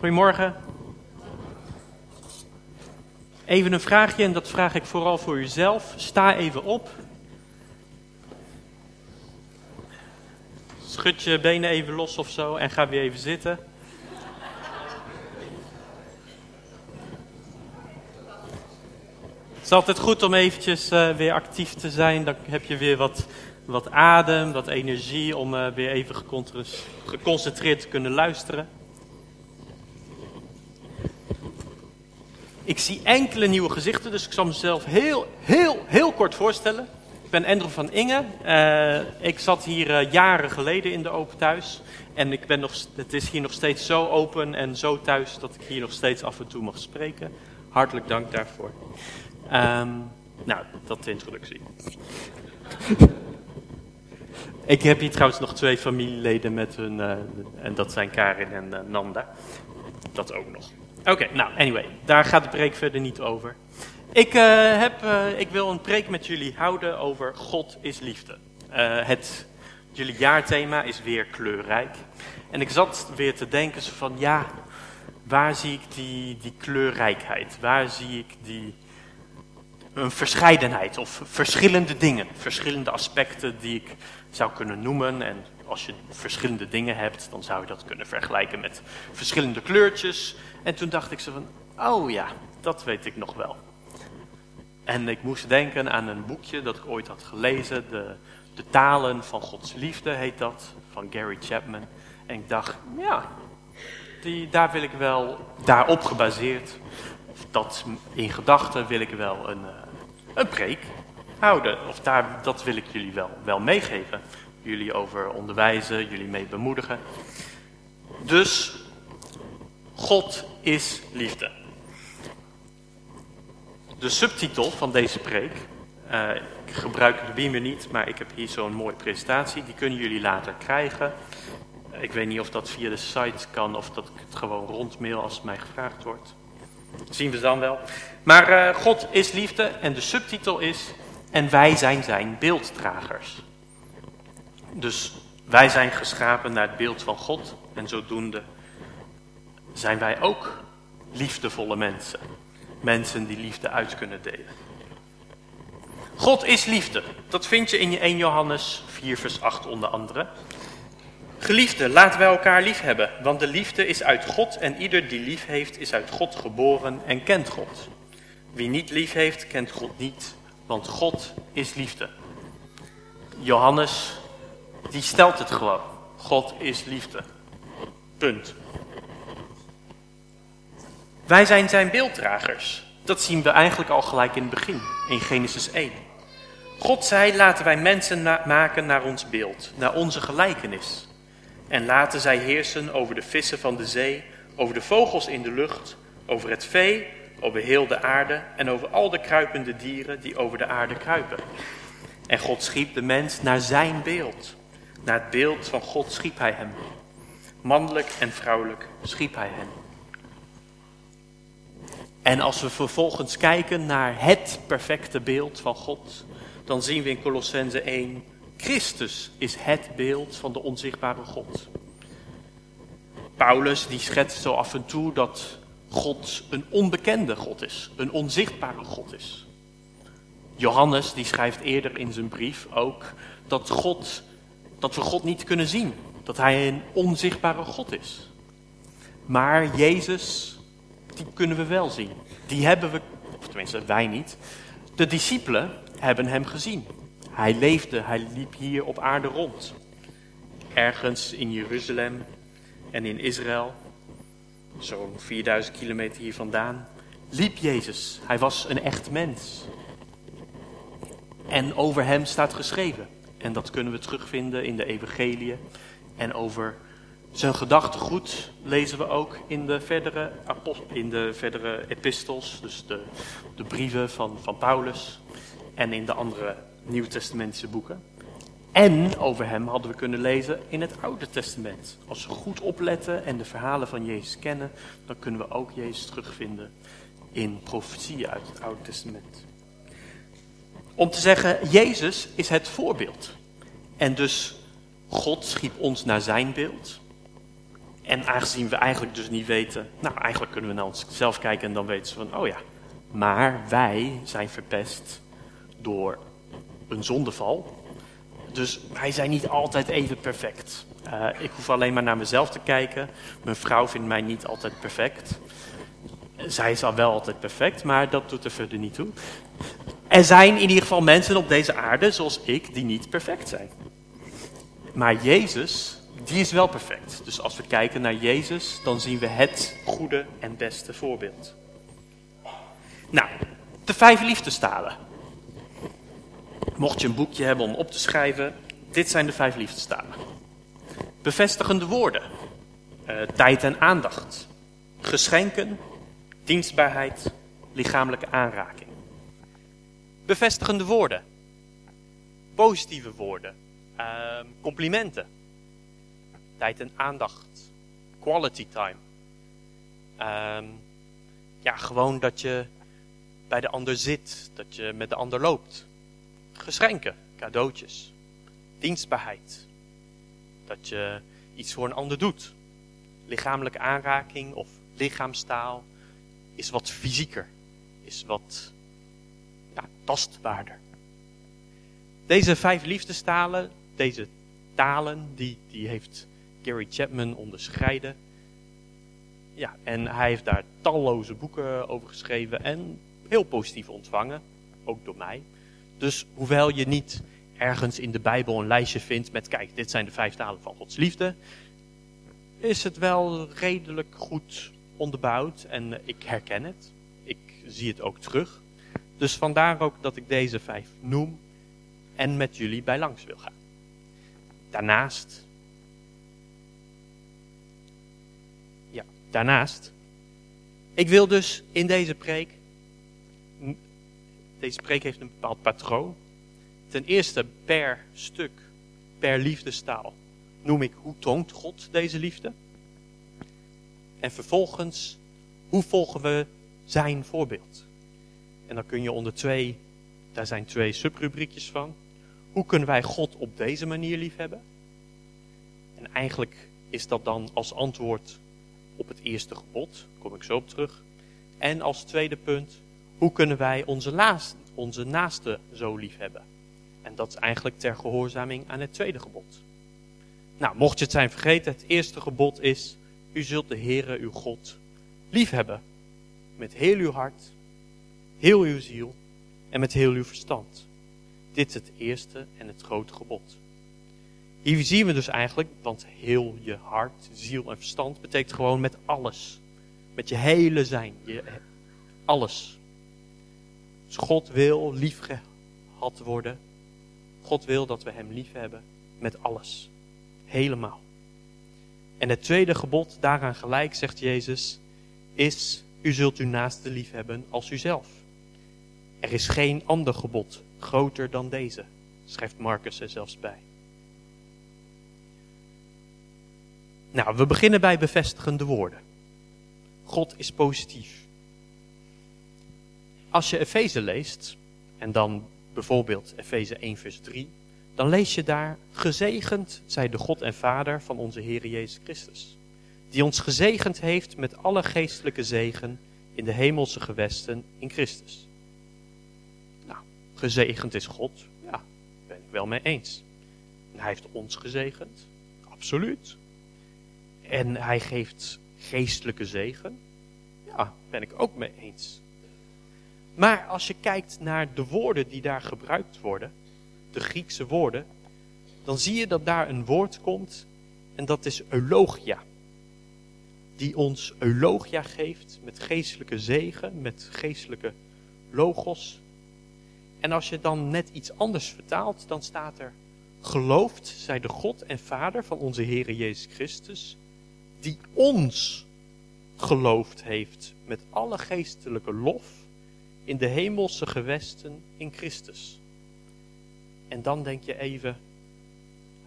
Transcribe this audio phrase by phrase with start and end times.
[0.00, 0.54] Goedemorgen.
[3.44, 5.94] Even een vraagje en dat vraag ik vooral voor uzelf.
[5.96, 6.88] Sta even op.
[10.86, 13.58] Schud je benen even los of zo en ga weer even zitten.
[19.54, 22.24] Het is altijd goed om eventjes uh, weer actief te zijn.
[22.24, 23.26] Dan heb je weer wat,
[23.64, 26.14] wat adem, wat energie om uh, weer even
[27.06, 28.79] geconcentreerd te kunnen luisteren.
[32.70, 36.88] Ik zie enkele nieuwe gezichten, dus ik zal mezelf heel, heel, heel kort voorstellen.
[37.24, 38.24] Ik ben Andrew van Inge.
[38.44, 41.82] Uh, ik zat hier uh, jaren geleden in de Open Thuis.
[42.14, 45.54] En ik ben nog, het is hier nog steeds zo open en zo thuis dat
[45.54, 47.32] ik hier nog steeds af en toe mag spreken.
[47.68, 48.70] Hartelijk dank daarvoor.
[49.44, 50.10] Um,
[50.44, 51.60] nou, dat de introductie.
[54.76, 57.10] ik heb hier trouwens nog twee familieleden met hun, uh,
[57.62, 59.28] en dat zijn Karin en Nanda.
[60.12, 60.70] Dat ook nog.
[61.04, 63.56] Oké, nou, anyway, daar gaat de preek verder niet over.
[64.12, 68.38] Ik, uh, heb, uh, ik wil een preek met jullie houden over God is liefde.
[68.70, 68.76] Uh,
[69.06, 69.46] het,
[69.92, 71.96] jullie jaarthema is weer kleurrijk.
[72.50, 74.46] En ik zat weer te denken van, ja,
[75.22, 77.58] waar zie ik die, die kleurrijkheid?
[77.60, 78.74] Waar zie ik die
[79.94, 83.96] een verscheidenheid of verschillende dingen, verschillende aspecten die ik
[84.30, 85.22] zou kunnen noemen.
[85.22, 88.82] En als je verschillende dingen hebt, dan zou je dat kunnen vergelijken met
[89.12, 90.36] verschillende kleurtjes.
[90.62, 91.46] En toen dacht ik zo van,
[91.86, 92.26] oh ja,
[92.60, 93.56] dat weet ik nog wel.
[94.84, 98.14] En ik moest denken aan een boekje dat ik ooit had gelezen, de,
[98.54, 101.86] de Talen van Gods Liefde heet dat, van Gary Chapman.
[102.26, 103.28] En ik dacht, ja,
[104.22, 106.78] die, daar wil ik wel, daarop gebaseerd,
[107.50, 109.72] dat in gedachten wil ik wel een, eh,
[110.34, 110.86] een preek
[111.38, 111.88] houden.
[111.88, 114.20] Of daar, dat wil ik jullie wel, wel meegeven.
[114.62, 116.98] Jullie over onderwijzen, jullie mee bemoedigen.
[118.22, 118.74] Dus
[119.94, 121.50] God is liefde.
[123.98, 125.52] De subtitel van deze preek,
[126.10, 126.30] uh,
[126.64, 130.20] ik gebruik de beamer niet, maar ik heb hier zo'n mooie presentatie, die kunnen jullie
[130.20, 131.12] later krijgen.
[132.00, 135.22] Ik weet niet of dat via de site kan of dat ik het gewoon rondmail
[135.22, 136.34] als het mij gevraagd wordt.
[137.10, 137.78] Zien we dan wel.
[138.22, 140.92] Maar uh, God is liefde en de subtitel is,
[141.30, 143.42] en wij zijn zijn beelddragers.
[144.72, 145.12] Dus
[145.44, 148.42] wij zijn geschapen naar het beeld van God en zodoende
[149.72, 150.62] zijn wij ook
[151.12, 152.20] liefdevolle mensen.
[152.80, 154.46] Mensen die liefde uit kunnen delen.
[156.16, 157.02] God is liefde.
[157.28, 160.26] Dat vind je in je 1 Johannes 4 vers 8 onder andere.
[161.38, 165.20] Geliefde, laten wij elkaar lief hebben, want de liefde is uit God en ieder die
[165.20, 167.88] lief heeft is uit God geboren en kent God.
[168.52, 170.34] Wie niet lief heeft, kent God niet,
[170.66, 172.08] want God is liefde.
[173.38, 174.12] Johannes,
[174.90, 175.80] die stelt het gewoon.
[176.16, 177.22] God is liefde.
[178.18, 178.54] Punt.
[181.26, 182.84] Wij zijn zijn beelddragers.
[183.02, 185.90] Dat zien we eigenlijk al gelijk in het begin, in Genesis 1.
[186.78, 191.08] God zei, laten wij mensen maken naar ons beeld, naar onze gelijkenis.
[191.68, 194.24] En laten zij heersen over de vissen van de zee,
[194.56, 195.96] over de vogels in de lucht,
[196.26, 197.06] over het vee,
[197.40, 201.38] over heel de aarde en over al de kruipende dieren die over de aarde kruipen.
[202.26, 204.56] En God schiep de mens naar zijn beeld.
[205.04, 206.70] Naar het beeld van God schiep hij hem.
[207.60, 209.68] Mannelijk en vrouwelijk schiep hij hen.
[212.22, 216.24] En als we vervolgens kijken naar het perfecte beeld van God,
[216.64, 218.24] dan zien we in Colossense 1,
[218.56, 221.68] Christus is het beeld van de onzichtbare God.
[223.36, 228.84] Paulus die schetst zo af en toe dat God een onbekende God is, een onzichtbare
[228.84, 229.46] God is.
[230.56, 233.04] Johannes die schrijft eerder in zijn brief ook
[233.46, 234.22] dat, God,
[234.80, 238.30] dat we God niet kunnen zien, dat hij een onzichtbare God is.
[239.26, 240.58] Maar Jezus
[241.14, 242.10] die kunnen we wel zien.
[242.46, 243.00] Die hebben we,
[243.38, 244.36] of tenminste wij niet.
[244.94, 246.86] De discipelen hebben hem gezien.
[247.30, 249.74] Hij leefde, hij liep hier op aarde rond.
[250.74, 252.24] Ergens in Jeruzalem
[252.90, 253.74] en in Israël,
[254.78, 256.88] zo'n 4000 kilometer hier vandaan,
[257.28, 258.20] liep Jezus.
[258.26, 259.64] Hij was een echt mens.
[261.48, 263.08] En over hem staat geschreven.
[263.40, 265.58] En dat kunnen we terugvinden in de evangeliën
[266.16, 266.76] en over
[267.32, 270.32] zijn gedachtegoed lezen we ook in de verdere,
[270.92, 273.02] in de verdere epistels, dus de,
[273.56, 275.20] de brieven van, van Paulus
[275.74, 278.02] en in de andere Nieuwtestamentische boeken.
[278.72, 281.98] En over hem hadden we kunnen lezen in het Oude Testament.
[282.06, 284.70] Als we goed opletten en de verhalen van Jezus kennen,
[285.06, 286.72] dan kunnen we ook Jezus terugvinden
[287.32, 289.48] in profetieën uit het Oude Testament.
[291.00, 293.30] Om te zeggen, Jezus is het voorbeeld.
[293.96, 294.54] En dus
[295.08, 297.00] God schiep ons naar zijn beeld.
[298.02, 301.74] En aangezien we eigenlijk dus niet weten, nou eigenlijk kunnen we naar onszelf kijken en
[301.74, 302.56] dan weten we van, oh ja,
[303.10, 305.20] maar wij zijn verpest
[305.76, 306.18] door
[306.88, 307.84] een zondeval.
[308.52, 310.86] Dus wij zijn niet altijd even perfect.
[311.06, 313.08] Uh, ik hoef alleen maar naar mezelf te kijken.
[313.42, 315.38] Mijn vrouw vindt mij niet altijd perfect.
[316.36, 319.08] Zij is al wel altijd perfect, maar dat doet er verder niet toe.
[320.10, 323.70] Er zijn in ieder geval mensen op deze aarde, zoals ik, die niet perfect zijn.
[324.92, 327.20] Maar Jezus, die is wel perfect.
[327.24, 331.54] Dus als we kijken naar Jezus, dan zien we het goede en beste voorbeeld.
[333.10, 333.28] Nou,
[333.84, 334.96] de vijf liefdestalen.
[336.76, 338.54] Mocht je een boekje hebben om op te schrijven,
[338.90, 340.14] dit zijn de vijf liefdestalen.
[341.22, 342.22] Bevestigende woorden,
[343.08, 344.48] uh, tijd en aandacht,
[345.00, 345.78] geschenken,
[346.44, 347.32] dienstbaarheid,
[347.72, 348.89] lichamelijke aanraking.
[350.30, 351.24] Bevestigende woorden,
[352.54, 353.54] positieve woorden,
[353.98, 355.26] uh, complimenten,
[356.58, 357.72] tijd en aandacht,
[358.20, 358.96] quality time.
[360.18, 360.58] Uh,
[361.60, 362.66] ja, gewoon dat je
[363.48, 365.86] bij de ander zit, dat je met de ander loopt.
[366.52, 368.12] Geschenken, cadeautjes,
[368.78, 369.66] dienstbaarheid,
[370.66, 371.20] dat je
[371.54, 372.54] iets voor een ander doet.
[373.26, 375.84] Lichamelijke aanraking of lichaamstaal
[376.54, 377.48] is wat fysieker,
[378.04, 378.72] is wat
[379.80, 380.78] ja, tastbaarder.
[382.26, 384.26] Deze vijf liefdestalen, deze
[384.74, 386.26] talen, die, die heeft
[386.62, 388.16] Gary Chapman onderscheiden.
[389.54, 392.98] Ja, en hij heeft daar talloze boeken over geschreven en
[393.28, 394.42] heel positief ontvangen,
[394.84, 395.42] ook door mij.
[395.98, 397.22] Dus hoewel je niet
[397.56, 400.74] ergens in de Bijbel een lijstje vindt met, kijk, dit zijn de vijf talen van
[400.76, 401.34] Gods liefde,
[402.58, 406.92] is het wel redelijk goed onderbouwd en ik herken het.
[407.24, 408.59] Ik zie het ook terug.
[409.20, 411.38] Dus vandaar ook dat ik deze vijf noem
[412.14, 413.52] en met jullie bij langs wil gaan.
[414.70, 415.46] Daarnaast,
[418.90, 419.92] ja, daarnaast,
[420.94, 422.48] ik wil dus in deze preek,
[424.58, 426.14] deze preek heeft een bepaald patroon.
[426.88, 428.52] Ten eerste per stuk,
[429.18, 430.14] per liefdestaal,
[430.62, 432.52] noem ik hoe toont God deze liefde.
[434.20, 435.18] En vervolgens,
[435.68, 436.46] hoe volgen we
[436.84, 437.88] zijn voorbeeld?
[438.70, 439.76] En dan kun je onder twee,
[440.32, 441.94] daar zijn twee subrubriekjes van.
[442.52, 444.60] Hoe kunnen wij God op deze manier liefhebben?
[445.98, 448.38] En eigenlijk is dat dan als antwoord
[448.96, 451.02] op het eerste gebod, kom ik zo op terug.
[451.58, 452.80] En als tweede punt,
[453.18, 454.38] hoe kunnen wij onze,
[454.74, 456.42] onze naaste zo liefhebben?
[457.02, 459.62] En dat is eigenlijk ter gehoorzaming aan het tweede gebod.
[460.58, 462.96] Nou, mocht je het zijn vergeten, het eerste gebod is,
[463.32, 464.76] u zult de Heere uw God
[465.30, 465.82] liefhebben.
[466.56, 467.52] Met heel uw hart,
[468.40, 469.14] heel uw ziel
[469.70, 470.86] en met heel uw verstand.
[471.52, 473.56] Dit is het eerste en het grote gebod.
[474.62, 478.96] Hier zien we dus eigenlijk, want heel je hart, ziel en verstand betekent gewoon met
[479.04, 479.60] alles.
[480.14, 481.42] Met je hele zijn, je,
[482.24, 482.78] alles.
[484.06, 486.58] Dus God wil lief gehad worden.
[487.42, 488.82] God wil dat we hem lief hebben
[489.18, 489.90] met alles.
[490.44, 491.00] Helemaal.
[492.18, 494.78] En het tweede gebod, daaraan gelijk, zegt Jezus,
[495.34, 498.19] is, u zult uw naaste lief hebben als uzelf.
[499.20, 501.84] Er is geen ander gebod groter dan deze,
[502.26, 503.58] schrijft Marcus er zelfs bij.
[507.10, 508.98] Nou, we beginnen bij bevestigende woorden.
[510.04, 511.18] God is positief.
[513.30, 514.56] Als je Efeze leest,
[514.98, 517.48] en dan bijvoorbeeld Efeze 1 vers 3,
[517.94, 522.56] dan lees je daar, gezegend zij de God en Vader van onze Heer Jezus Christus,
[523.10, 526.00] die ons gezegend heeft met alle geestelijke zegen
[526.34, 528.48] in de hemelse gewesten in Christus.
[530.40, 531.82] Gezegend is God, ja,
[532.26, 533.22] ben ik wel mee eens.
[533.92, 535.26] En hij heeft ons gezegend,
[535.68, 536.36] absoluut.
[537.42, 539.98] En hij geeft geestelijke zegen,
[540.66, 542.20] ja, ben ik ook mee eens.
[543.34, 546.52] Maar als je kijkt naar de woorden die daar gebruikt worden,
[547.12, 548.06] de Griekse woorden,
[548.84, 550.66] dan zie je dat daar een woord komt
[551.14, 552.42] en dat is eulogia.
[553.76, 557.92] Die ons eulogia geeft met geestelijke zegen, met geestelijke
[558.50, 559.19] logos.
[560.20, 562.92] En als je dan net iets anders vertaalt, dan staat er,
[563.40, 567.16] gelooft zij de God en Vader van onze Heer Jezus Christus,
[567.80, 568.86] die ons
[569.56, 572.44] geloofd heeft met alle geestelijke lof
[573.24, 575.78] in de hemelse gewesten in Christus.
[577.08, 578.16] En dan denk je even,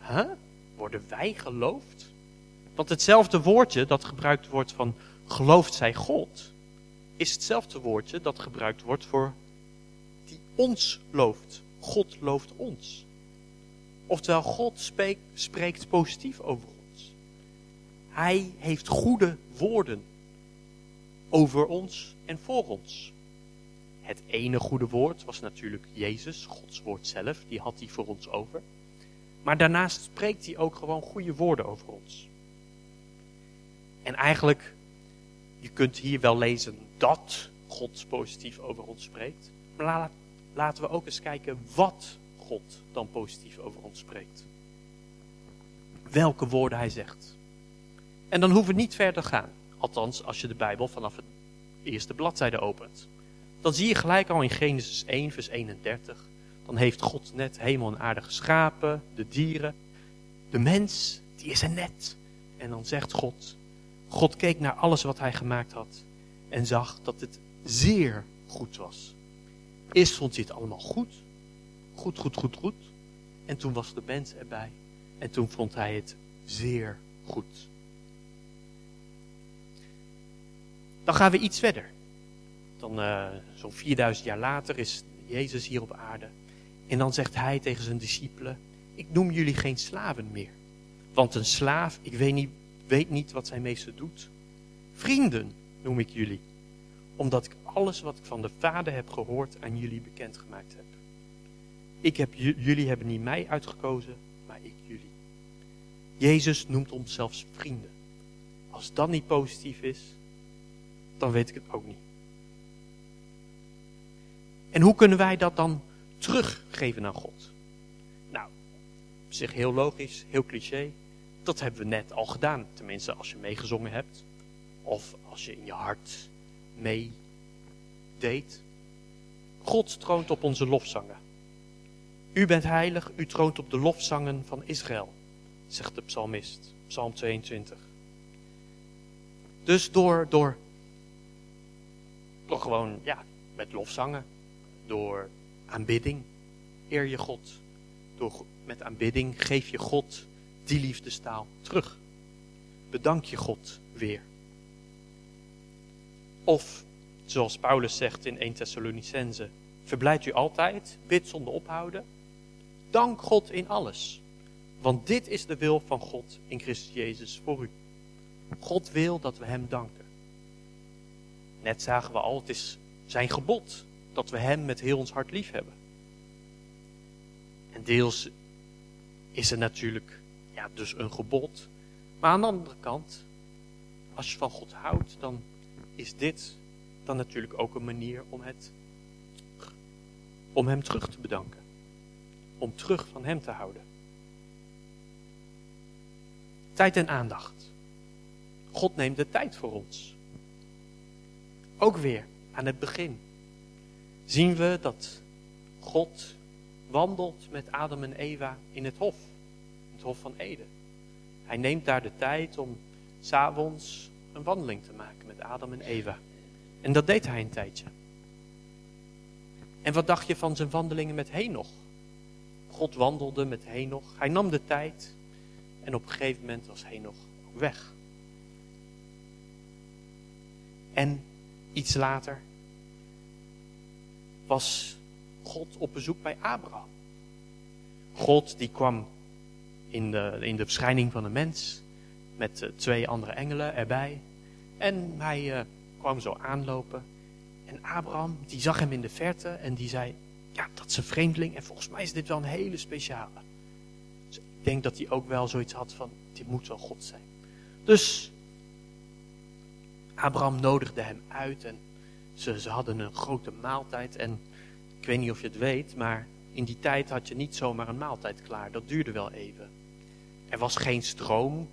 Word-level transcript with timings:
huh? 0.08 0.30
Worden 0.76 1.04
wij 1.08 1.34
geloofd? 1.34 2.12
Want 2.76 2.90
hetzelfde 2.90 3.42
woordje 3.42 3.86
dat 3.86 4.04
gebruikt 4.06 4.48
wordt 4.48 4.72
van 4.72 4.96
gelooft 5.28 5.74
zij 5.74 5.94
God, 5.94 6.52
is 7.18 7.32
hetzelfde 7.32 7.80
woordje 7.80 8.22
dat 8.22 8.40
gebruikt 8.40 8.82
wordt 8.82 9.06
voor 9.06 9.34
ons 10.56 11.00
looft. 11.12 11.62
God 11.80 12.18
looft 12.20 12.54
ons. 12.56 13.06
Oftewel, 14.08 14.42
God 14.42 14.80
spreekt, 14.80 15.22
spreekt 15.34 15.90
positief 15.90 16.40
over 16.40 16.68
ons. 16.68 17.12
Hij 18.10 18.52
heeft 18.58 18.88
goede 18.88 19.38
woorden 19.58 20.04
over 21.30 21.66
ons 21.66 22.16
en 22.26 22.40
voor 22.40 22.68
ons. 22.68 23.12
Het 24.02 24.22
ene 24.28 24.60
goede 24.60 24.88
woord 24.88 25.24
was 25.24 25.40
natuurlijk 25.40 25.84
Jezus, 25.94 26.46
Gods 26.46 26.82
woord 26.82 27.08
zelf, 27.08 27.44
die 27.48 27.60
had 27.60 27.74
hij 27.80 27.88
voor 27.88 28.06
ons 28.06 28.30
over. 28.30 28.62
Maar 29.44 29.58
daarnaast 29.58 30.04
spreekt 30.04 30.46
hij 30.46 30.58
ook 30.58 30.76
gewoon 30.76 31.02
goede 31.02 31.36
woorden 31.36 31.66
over 31.66 31.88
ons. 31.88 32.28
En 34.04 34.16
eigenlijk, 34.16 34.74
je 35.60 35.70
kunt 35.70 35.98
hier 35.98 36.20
wel 36.20 36.38
lezen 36.38 36.78
dat 36.98 37.50
God 37.68 38.06
positief 38.10 38.60
over 38.60 38.84
ons 38.84 39.04
spreekt. 39.04 39.52
Maar 39.78 40.10
laten 40.54 40.84
we 40.84 40.90
ook 40.90 41.06
eens 41.06 41.22
kijken 41.22 41.60
wat 41.76 42.18
God 42.38 42.82
dan 42.92 43.10
positief 43.12 43.58
over 43.58 43.82
ons 43.82 44.00
spreekt. 44.00 44.46
Welke 46.10 46.48
woorden 46.48 46.78
hij 46.78 46.90
zegt. 46.90 47.36
En 48.30 48.40
dan 48.40 48.52
hoeven 48.52 48.76
we 48.76 48.82
niet 48.82 48.96
verder 48.96 49.24
gaan. 49.24 49.50
Althans, 49.78 50.24
als 50.24 50.42
je 50.42 50.48
de 50.48 50.56
Bijbel 50.56 50.88
vanaf 50.88 51.16
de 51.16 51.90
eerste 51.92 52.14
bladzijde 52.14 52.60
opent. 52.60 53.08
Dan 53.62 53.74
zie 53.74 53.88
je 53.88 53.96
gelijk 53.96 54.30
al 54.30 54.42
in 54.42 54.50
Genesis 54.50 55.06
1, 55.06 55.32
vers 55.32 55.48
31. 55.48 56.26
Dan 56.66 56.78
heeft 56.78 57.02
God 57.02 57.32
net 57.36 57.60
hemel 57.60 57.88
en 57.88 58.00
aarde 58.00 58.22
geschapen, 58.22 59.04
de 59.16 59.28
dieren. 59.28 59.76
De 60.50 60.60
mens, 60.60 61.20
die 61.36 61.52
is 61.52 61.62
er 61.62 61.70
net. 61.70 62.16
En 62.58 62.70
dan 62.70 62.86
zegt 62.86 63.14
God, 63.14 63.56
God 64.08 64.36
keek 64.36 64.60
naar 64.60 64.74
alles 64.74 65.04
wat 65.04 65.20
hij 65.20 65.34
gemaakt 65.34 65.72
had. 65.72 66.04
En 66.50 66.66
zag 66.66 67.00
dat 67.04 67.22
het 67.22 67.40
zeer 67.64 68.24
goed 68.48 68.78
was. 68.78 69.14
Eerst 69.94 70.14
vond 70.14 70.36
hij 70.36 70.44
het 70.48 70.54
allemaal 70.54 70.80
goed. 70.80 71.14
Goed, 71.96 72.18
goed, 72.18 72.36
goed, 72.36 72.56
goed. 72.56 72.74
En 73.46 73.58
toen 73.58 73.74
was 73.74 73.94
de 73.94 74.02
mens 74.06 74.34
erbij. 74.34 74.70
En 75.18 75.32
toen 75.32 75.50
vond 75.50 75.74
hij 75.74 75.96
het 75.96 76.16
zeer 76.46 76.98
goed. 77.26 77.70
Dan 81.04 81.16
gaan 81.16 81.32
we 81.32 81.38
iets 81.38 81.60
verder. 81.60 81.90
Dan 82.80 83.00
uh, 83.00 83.28
zo'n 83.56 83.72
4000 83.72 84.26
jaar 84.26 84.38
later 84.38 84.78
is 84.78 85.04
Jezus 85.26 85.68
hier 85.68 85.82
op 85.82 85.92
aarde. 85.92 86.28
En 86.88 86.98
dan 86.98 87.14
zegt 87.14 87.36
hij 87.36 87.60
tegen 87.60 87.84
zijn 87.84 87.98
discipelen: 87.98 88.58
Ik 88.96 89.06
noem 89.12 89.32
jullie 89.32 89.56
geen 89.56 89.78
slaven 89.78 90.32
meer. 90.32 90.52
Want 91.14 91.36
een 91.36 91.46
slaaf, 91.46 92.00
ik 92.02 92.14
weet 92.14 92.34
niet, 92.34 92.50
weet 92.88 93.10
niet 93.10 93.32
wat 93.32 93.48
zijn 93.48 93.62
meester 93.62 93.96
doet. 93.96 94.30
Vrienden 94.96 95.52
noem 95.82 96.00
ik 96.00 96.10
jullie. 96.10 96.40
Omdat 97.16 97.46
ik 97.46 97.56
alles 97.74 98.02
wat 98.02 98.18
ik 98.18 98.26
van 98.26 98.42
de 98.42 98.50
Vader 98.60 98.94
heb 98.94 99.10
gehoord 99.10 99.56
aan 99.60 99.78
jullie 99.78 100.02
bekendgemaakt 100.02 100.74
heb. 100.76 100.86
Ik 102.02 102.18
heb 102.18 102.34
jullie 102.36 102.88
hebben 102.88 103.08
niet 103.08 103.24
mij 103.24 103.48
uitgekozen, 103.50 104.16
maar 104.48 104.60
ik 104.62 104.74
jullie. 104.88 105.12
Jezus 106.18 106.68
noemt 106.68 106.92
ons 106.92 107.14
zelfs 107.14 107.46
vrienden. 107.52 107.90
Als 108.70 108.94
dat 108.94 109.10
niet 109.10 109.28
positief 109.28 109.82
is, 109.82 110.00
dan 111.18 111.32
weet 111.32 111.50
ik 111.50 111.56
het 111.56 111.64
ook 111.72 111.86
niet. 111.86 111.98
En 114.72 114.82
hoe 114.82 114.96
kunnen 114.96 115.18
wij 115.18 115.38
dat 115.38 115.56
dan 115.56 115.82
teruggeven 116.18 117.06
aan 117.06 117.14
God? 117.14 117.52
Nou, 118.32 118.48
op 119.26 119.34
zich 119.34 119.54
heel 119.54 119.74
logisch, 119.74 120.26
heel 120.30 120.46
cliché. 120.46 120.92
Dat 121.44 121.60
hebben 121.60 121.82
we 121.82 121.88
net 121.88 122.14
al 122.14 122.26
gedaan. 122.26 122.66
Tenminste, 122.74 123.14
als 123.14 123.30
je 123.30 123.38
meegezongen 123.38 123.92
hebt. 123.92 124.24
Of 124.84 125.16
als 125.30 125.46
je 125.46 125.58
in 125.58 125.66
je 125.66 125.72
hart 125.72 126.30
meedeed. 128.24 128.62
God 129.62 130.00
troont 130.00 130.32
op 130.32 130.44
onze 130.44 130.68
lofzangen. 130.68 131.18
U 132.34 132.46
bent 132.46 132.64
heilig, 132.64 133.12
u 133.16 133.26
troont 133.26 133.60
op 133.60 133.70
de 133.70 133.78
lofzangen 133.78 134.46
van 134.46 134.64
Israël, 134.66 135.14
zegt 135.68 135.96
de 135.96 136.02
psalmist, 136.02 136.74
psalm 136.88 137.14
22. 137.14 137.78
Dus 139.64 139.92
door, 139.92 140.26
door, 140.30 140.58
door 142.46 142.60
gewoon, 142.60 143.00
ja, 143.04 143.24
met 143.56 143.74
lofzangen, 143.74 144.26
door 144.86 145.30
aanbidding, 145.66 146.22
eer 146.90 147.06
je 147.06 147.18
God. 147.18 147.62
Door, 148.18 148.46
met 148.66 148.82
aanbidding 148.82 149.46
geef 149.48 149.70
je 149.70 149.78
God 149.78 150.26
die 150.64 150.80
liefdestaal 150.80 151.48
terug. 151.62 151.98
Bedank 152.90 153.24
je 153.24 153.36
God 153.36 153.80
weer. 153.94 154.22
Of, 156.44 156.84
zoals 157.34 157.58
Paulus 157.58 157.98
zegt 157.98 158.26
in 158.26 158.40
1 158.40 158.54
Thessalonicense, 158.54 159.50
verblijd 159.84 160.26
u 160.26 160.32
altijd, 160.32 160.98
bid 161.08 161.28
zonder 161.28 161.54
ophouden, 161.54 162.06
Dank 162.90 163.22
God 163.22 163.52
in 163.52 163.70
alles. 163.70 164.22
Want 164.82 165.08
dit 165.08 165.28
is 165.28 165.46
de 165.46 165.58
wil 165.58 165.80
van 165.86 166.00
God 166.00 166.40
in 166.48 166.60
Christus 166.60 166.94
Jezus 166.94 167.42
voor 167.44 167.64
u. 167.64 167.70
God 168.60 168.92
wil 168.92 169.20
dat 169.20 169.38
we 169.38 169.46
Hem 169.46 169.66
danken. 169.70 170.06
Net 171.62 171.82
zagen 171.82 172.12
we 172.12 172.20
al, 172.20 172.40
het 172.40 172.50
is 172.50 172.78
zijn 173.06 173.30
gebod 173.30 173.86
dat 174.14 174.30
we 174.30 174.38
Hem 174.38 174.66
met 174.66 174.80
heel 174.80 174.98
ons 174.98 175.12
hart 175.12 175.32
lief 175.32 175.52
hebben. 175.52 175.74
En 177.72 177.84
deels 177.84 178.30
is 179.32 179.52
er 179.52 179.58
natuurlijk 179.58 180.20
ja, 180.54 180.70
dus 180.74 180.94
een 180.98 181.12
gebod. 181.12 181.68
Maar 182.20 182.32
aan 182.32 182.42
de 182.42 182.48
andere 182.48 182.76
kant, 182.80 183.26
als 184.14 184.32
je 184.32 184.38
van 184.38 184.50
God 184.50 184.74
houdt, 184.74 185.16
dan 185.20 185.42
is 185.96 186.16
dit 186.16 186.56
dan 187.06 187.18
natuurlijk 187.18 187.60
ook 187.60 187.76
een 187.76 187.84
manier 187.84 188.24
om, 188.30 188.42
het, 188.42 188.72
om 190.54 190.68
Hem 190.68 190.84
terug 190.84 191.10
te 191.10 191.20
bedanken 191.20 191.64
om 192.64 192.76
terug 192.76 193.08
van 193.08 193.26
Hem 193.26 193.42
te 193.42 193.52
houden. 193.52 193.82
Tijd 196.74 196.98
en 196.98 197.08
aandacht. 197.08 197.72
God 198.72 198.96
neemt 198.96 199.18
de 199.18 199.30
tijd 199.30 199.56
voor 199.56 199.72
ons. 199.72 200.16
Ook 201.78 201.98
weer 201.98 202.26
aan 202.52 202.66
het 202.66 202.80
begin 202.80 203.20
zien 204.26 204.56
we 204.56 204.78
dat 204.82 205.22
God 205.80 206.36
wandelt 206.90 207.48
met 207.52 207.72
Adam 207.72 208.04
en 208.04 208.14
Eva 208.14 208.58
in 208.72 208.86
het 208.86 208.98
hof, 208.98 209.16
het 209.94 210.02
hof 210.02 210.20
van 210.20 210.34
Eden. 210.38 210.68
Hij 211.46 211.58
neemt 211.58 211.86
daar 211.86 212.02
de 212.02 212.12
tijd 212.18 212.58
om 212.58 212.78
s'avonds 213.22 214.10
een 214.34 214.44
wandeling 214.44 214.84
te 214.84 214.94
maken 214.94 215.28
met 215.28 215.40
Adam 215.40 215.74
en 215.74 215.82
Eva. 215.82 216.18
En 216.84 216.92
dat 216.92 217.08
deed 217.08 217.28
hij 217.28 217.42
een 217.42 217.50
tijdje. 217.50 217.86
En 219.82 219.94
wat 219.94 220.08
dacht 220.08 220.28
je 220.28 220.36
van 220.36 220.56
zijn 220.56 220.70
wandelingen 220.70 221.16
met 221.16 221.32
Henoch? 221.32 221.70
God 222.70 222.96
wandelde 222.96 223.46
met 223.46 223.66
Henoch. 223.66 224.14
Hij 224.18 224.28
nam 224.28 224.50
de 224.50 224.62
tijd. 224.66 225.16
En 225.84 225.96
op 225.96 226.04
een 226.04 226.10
gegeven 226.10 226.42
moment 226.42 226.68
was 226.68 226.88
Henoch 226.88 227.16
weg. 227.54 227.94
En 230.94 231.24
iets 231.74 231.96
later 231.96 232.42
was 234.46 234.98
God 235.44 235.68
op 235.78 235.94
bezoek 235.94 236.22
bij 236.22 236.38
Abraham. 236.40 236.90
God 238.14 238.58
die 238.58 238.70
kwam 238.70 239.08
in 239.90 240.12
de, 240.12 240.38
in 240.40 240.56
de 240.56 240.64
verschijning 240.64 241.12
van 241.12 241.26
een 241.26 241.32
mens 241.32 241.82
met 242.38 242.62
uh, 242.62 242.70
twee 242.76 243.08
andere 243.08 243.32
engelen 243.32 243.76
erbij. 243.76 244.22
En 244.78 245.14
hij 245.18 245.58
uh, 245.58 245.62
kwam 246.04 246.20
zo 246.20 246.38
aanlopen. 246.42 247.04
En 247.66 247.84
Abraham 247.84 248.38
die 248.46 248.60
zag 248.60 248.80
hem 248.80 248.92
in 248.92 249.02
de 249.02 249.10
verte 249.10 249.50
en 249.50 249.74
die 249.74 249.90
zei, 249.90 250.16
ja, 250.52 250.68
dat 250.74 250.90
is 250.90 250.98
een 250.98 251.04
vreemdeling 251.04 251.56
en 251.56 251.64
volgens 251.64 251.90
mij 251.90 252.04
is 252.04 252.14
dit 252.14 252.28
wel 252.28 252.38
een 252.38 252.44
hele 252.44 252.78
speciale. 252.78 253.40
Dus 254.28 254.38
ik 254.38 254.64
denk 254.64 254.84
dat 254.84 254.98
hij 254.98 255.10
ook 255.10 255.28
wel 255.28 255.48
zoiets 255.48 255.74
had 255.74 255.94
van, 255.94 256.10
dit 256.34 256.48
moet 256.48 256.68
wel 256.68 256.78
God 256.78 257.04
zijn. 257.04 257.22
Dus 257.84 258.32
Abraham 260.16 260.60
nodigde 260.60 261.02
hem 261.02 261.22
uit 261.28 261.64
en 261.64 261.78
ze, 262.34 262.60
ze 262.60 262.70
hadden 262.70 263.00
een 263.00 263.14
grote 263.14 263.52
maaltijd. 263.62 264.16
En 264.16 264.40
ik 265.00 265.06
weet 265.06 265.20
niet 265.20 265.32
of 265.32 265.42
je 265.42 265.48
het 265.48 265.58
weet, 265.58 265.96
maar 265.96 266.28
in 266.54 266.64
die 266.64 266.80
tijd 266.80 267.10
had 267.10 267.28
je 267.28 267.36
niet 267.36 267.56
zomaar 267.56 267.88
een 267.88 267.98
maaltijd 267.98 268.42
klaar. 268.42 268.72
Dat 268.72 268.88
duurde 268.88 269.12
wel 269.12 269.32
even. 269.32 269.70
Er 270.50 270.58
was 270.58 270.76
geen 270.76 271.04
stroom. 271.04 271.68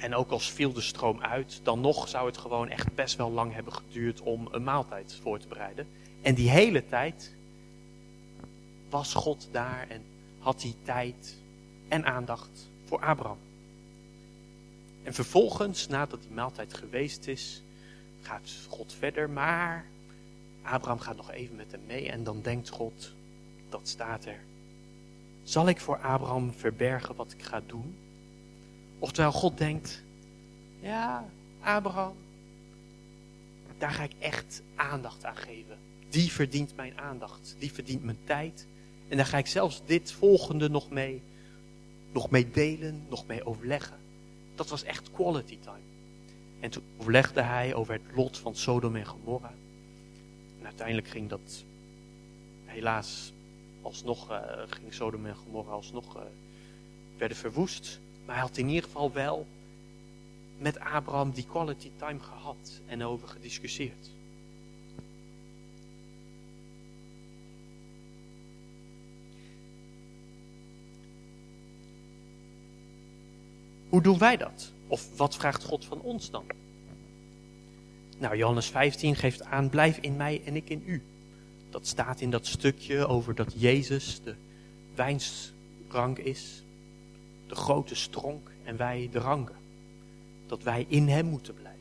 En 0.00 0.14
ook 0.14 0.30
als 0.30 0.50
viel 0.50 0.72
de 0.72 0.80
stroom 0.80 1.20
uit, 1.20 1.60
dan 1.62 1.80
nog 1.80 2.08
zou 2.08 2.26
het 2.26 2.38
gewoon 2.38 2.68
echt 2.68 2.94
best 2.94 3.16
wel 3.16 3.30
lang 3.30 3.54
hebben 3.54 3.72
geduurd 3.72 4.20
om 4.20 4.48
een 4.50 4.64
maaltijd 4.64 5.18
voor 5.22 5.38
te 5.38 5.48
bereiden. 5.48 5.86
En 6.22 6.34
die 6.34 6.50
hele 6.50 6.86
tijd 6.86 7.34
was 8.88 9.14
God 9.14 9.48
daar 9.50 9.86
en 9.88 10.02
had 10.38 10.62
hij 10.62 10.74
tijd 10.82 11.36
en 11.88 12.04
aandacht 12.04 12.70
voor 12.84 13.00
Abraham. 13.00 13.38
En 15.02 15.14
vervolgens, 15.14 15.88
nadat 15.88 16.22
die 16.22 16.30
maaltijd 16.30 16.74
geweest 16.74 17.26
is, 17.26 17.62
gaat 18.22 18.50
God 18.68 18.94
verder, 18.98 19.30
maar 19.30 19.86
Abraham 20.62 20.98
gaat 20.98 21.16
nog 21.16 21.30
even 21.30 21.56
met 21.56 21.72
hem 21.72 21.80
mee 21.86 22.10
en 22.10 22.24
dan 22.24 22.42
denkt 22.42 22.68
God, 22.68 23.12
dat 23.68 23.88
staat 23.88 24.24
er. 24.24 24.40
Zal 25.42 25.68
ik 25.68 25.80
voor 25.80 25.98
Abraham 25.98 26.52
verbergen 26.52 27.14
wat 27.14 27.32
ik 27.32 27.42
ga 27.42 27.62
doen? 27.66 27.96
Oftewel, 28.98 29.32
God 29.32 29.58
denkt, 29.58 30.02
ja, 30.80 31.28
Abraham, 31.60 32.14
daar 33.78 33.90
ga 33.90 34.02
ik 34.02 34.12
echt 34.18 34.62
aandacht 34.76 35.24
aan 35.24 35.36
geven. 35.36 35.78
Die 36.08 36.32
verdient 36.32 36.76
mijn 36.76 36.98
aandacht, 36.98 37.56
die 37.58 37.72
verdient 37.72 38.04
mijn 38.04 38.18
tijd 38.24 38.66
en 39.08 39.16
daar 39.16 39.26
ga 39.26 39.38
ik 39.38 39.46
zelfs 39.46 39.82
dit 39.86 40.12
volgende 40.12 40.68
nog 40.68 40.90
mee, 40.90 41.22
nog 42.12 42.30
mee 42.30 42.50
delen, 42.50 43.02
nog 43.08 43.26
mee 43.26 43.44
overleggen. 43.44 43.96
Dat 44.54 44.68
was 44.68 44.82
echt 44.82 45.10
quality 45.12 45.58
time. 45.60 45.78
En 46.60 46.70
toen 46.70 46.82
overlegde 46.98 47.42
hij 47.42 47.74
over 47.74 47.92
het 47.92 48.02
lot 48.14 48.38
van 48.38 48.54
Sodom 48.54 48.96
en 48.96 49.06
Gomorra. 49.06 49.52
En 50.58 50.64
uiteindelijk 50.64 51.08
ging 51.08 51.28
dat 51.28 51.64
helaas 52.64 53.32
alsnog, 53.82 54.30
uh, 54.30 54.40
ging 54.68 54.94
Sodom 54.94 55.26
en 55.26 55.36
Gomorra 55.36 55.70
alsnog, 55.70 56.16
uh, 56.16 56.22
werden 57.16 57.36
verwoest. 57.36 58.00
Maar 58.28 58.36
hij 58.36 58.46
had 58.46 58.56
in 58.56 58.68
ieder 58.68 58.84
geval 58.84 59.12
wel 59.12 59.46
met 60.58 60.78
Abraham 60.78 61.30
die 61.30 61.46
quality 61.46 61.90
time 61.96 62.20
gehad 62.20 62.80
en 62.86 63.04
over 63.04 63.28
gediscussieerd. 63.28 64.10
Hoe 73.88 74.02
doen 74.02 74.18
wij 74.18 74.36
dat? 74.36 74.72
Of 74.86 75.16
wat 75.16 75.34
vraagt 75.34 75.64
God 75.64 75.84
van 75.84 76.00
ons 76.00 76.30
dan? 76.30 76.44
Nou, 78.18 78.36
Johannes 78.36 78.66
15 78.66 79.16
geeft 79.16 79.44
aan, 79.44 79.68
blijf 79.68 79.98
in 79.98 80.16
mij 80.16 80.42
en 80.44 80.56
ik 80.56 80.68
in 80.68 80.82
u. 80.86 81.02
Dat 81.70 81.86
staat 81.86 82.20
in 82.20 82.30
dat 82.30 82.46
stukje 82.46 83.06
over 83.06 83.34
dat 83.34 83.52
Jezus 83.56 84.20
de 84.24 84.34
wijnsrank 84.94 86.18
is, 86.18 86.62
de 87.48 87.54
grote 87.54 87.94
stronk 87.94 88.50
en 88.64 88.76
wij 88.76 89.08
de 89.12 89.18
ranken. 89.18 89.56
Dat 90.46 90.62
wij 90.62 90.86
in 90.88 91.08
hem 91.08 91.26
moeten 91.26 91.54
blijven. 91.54 91.78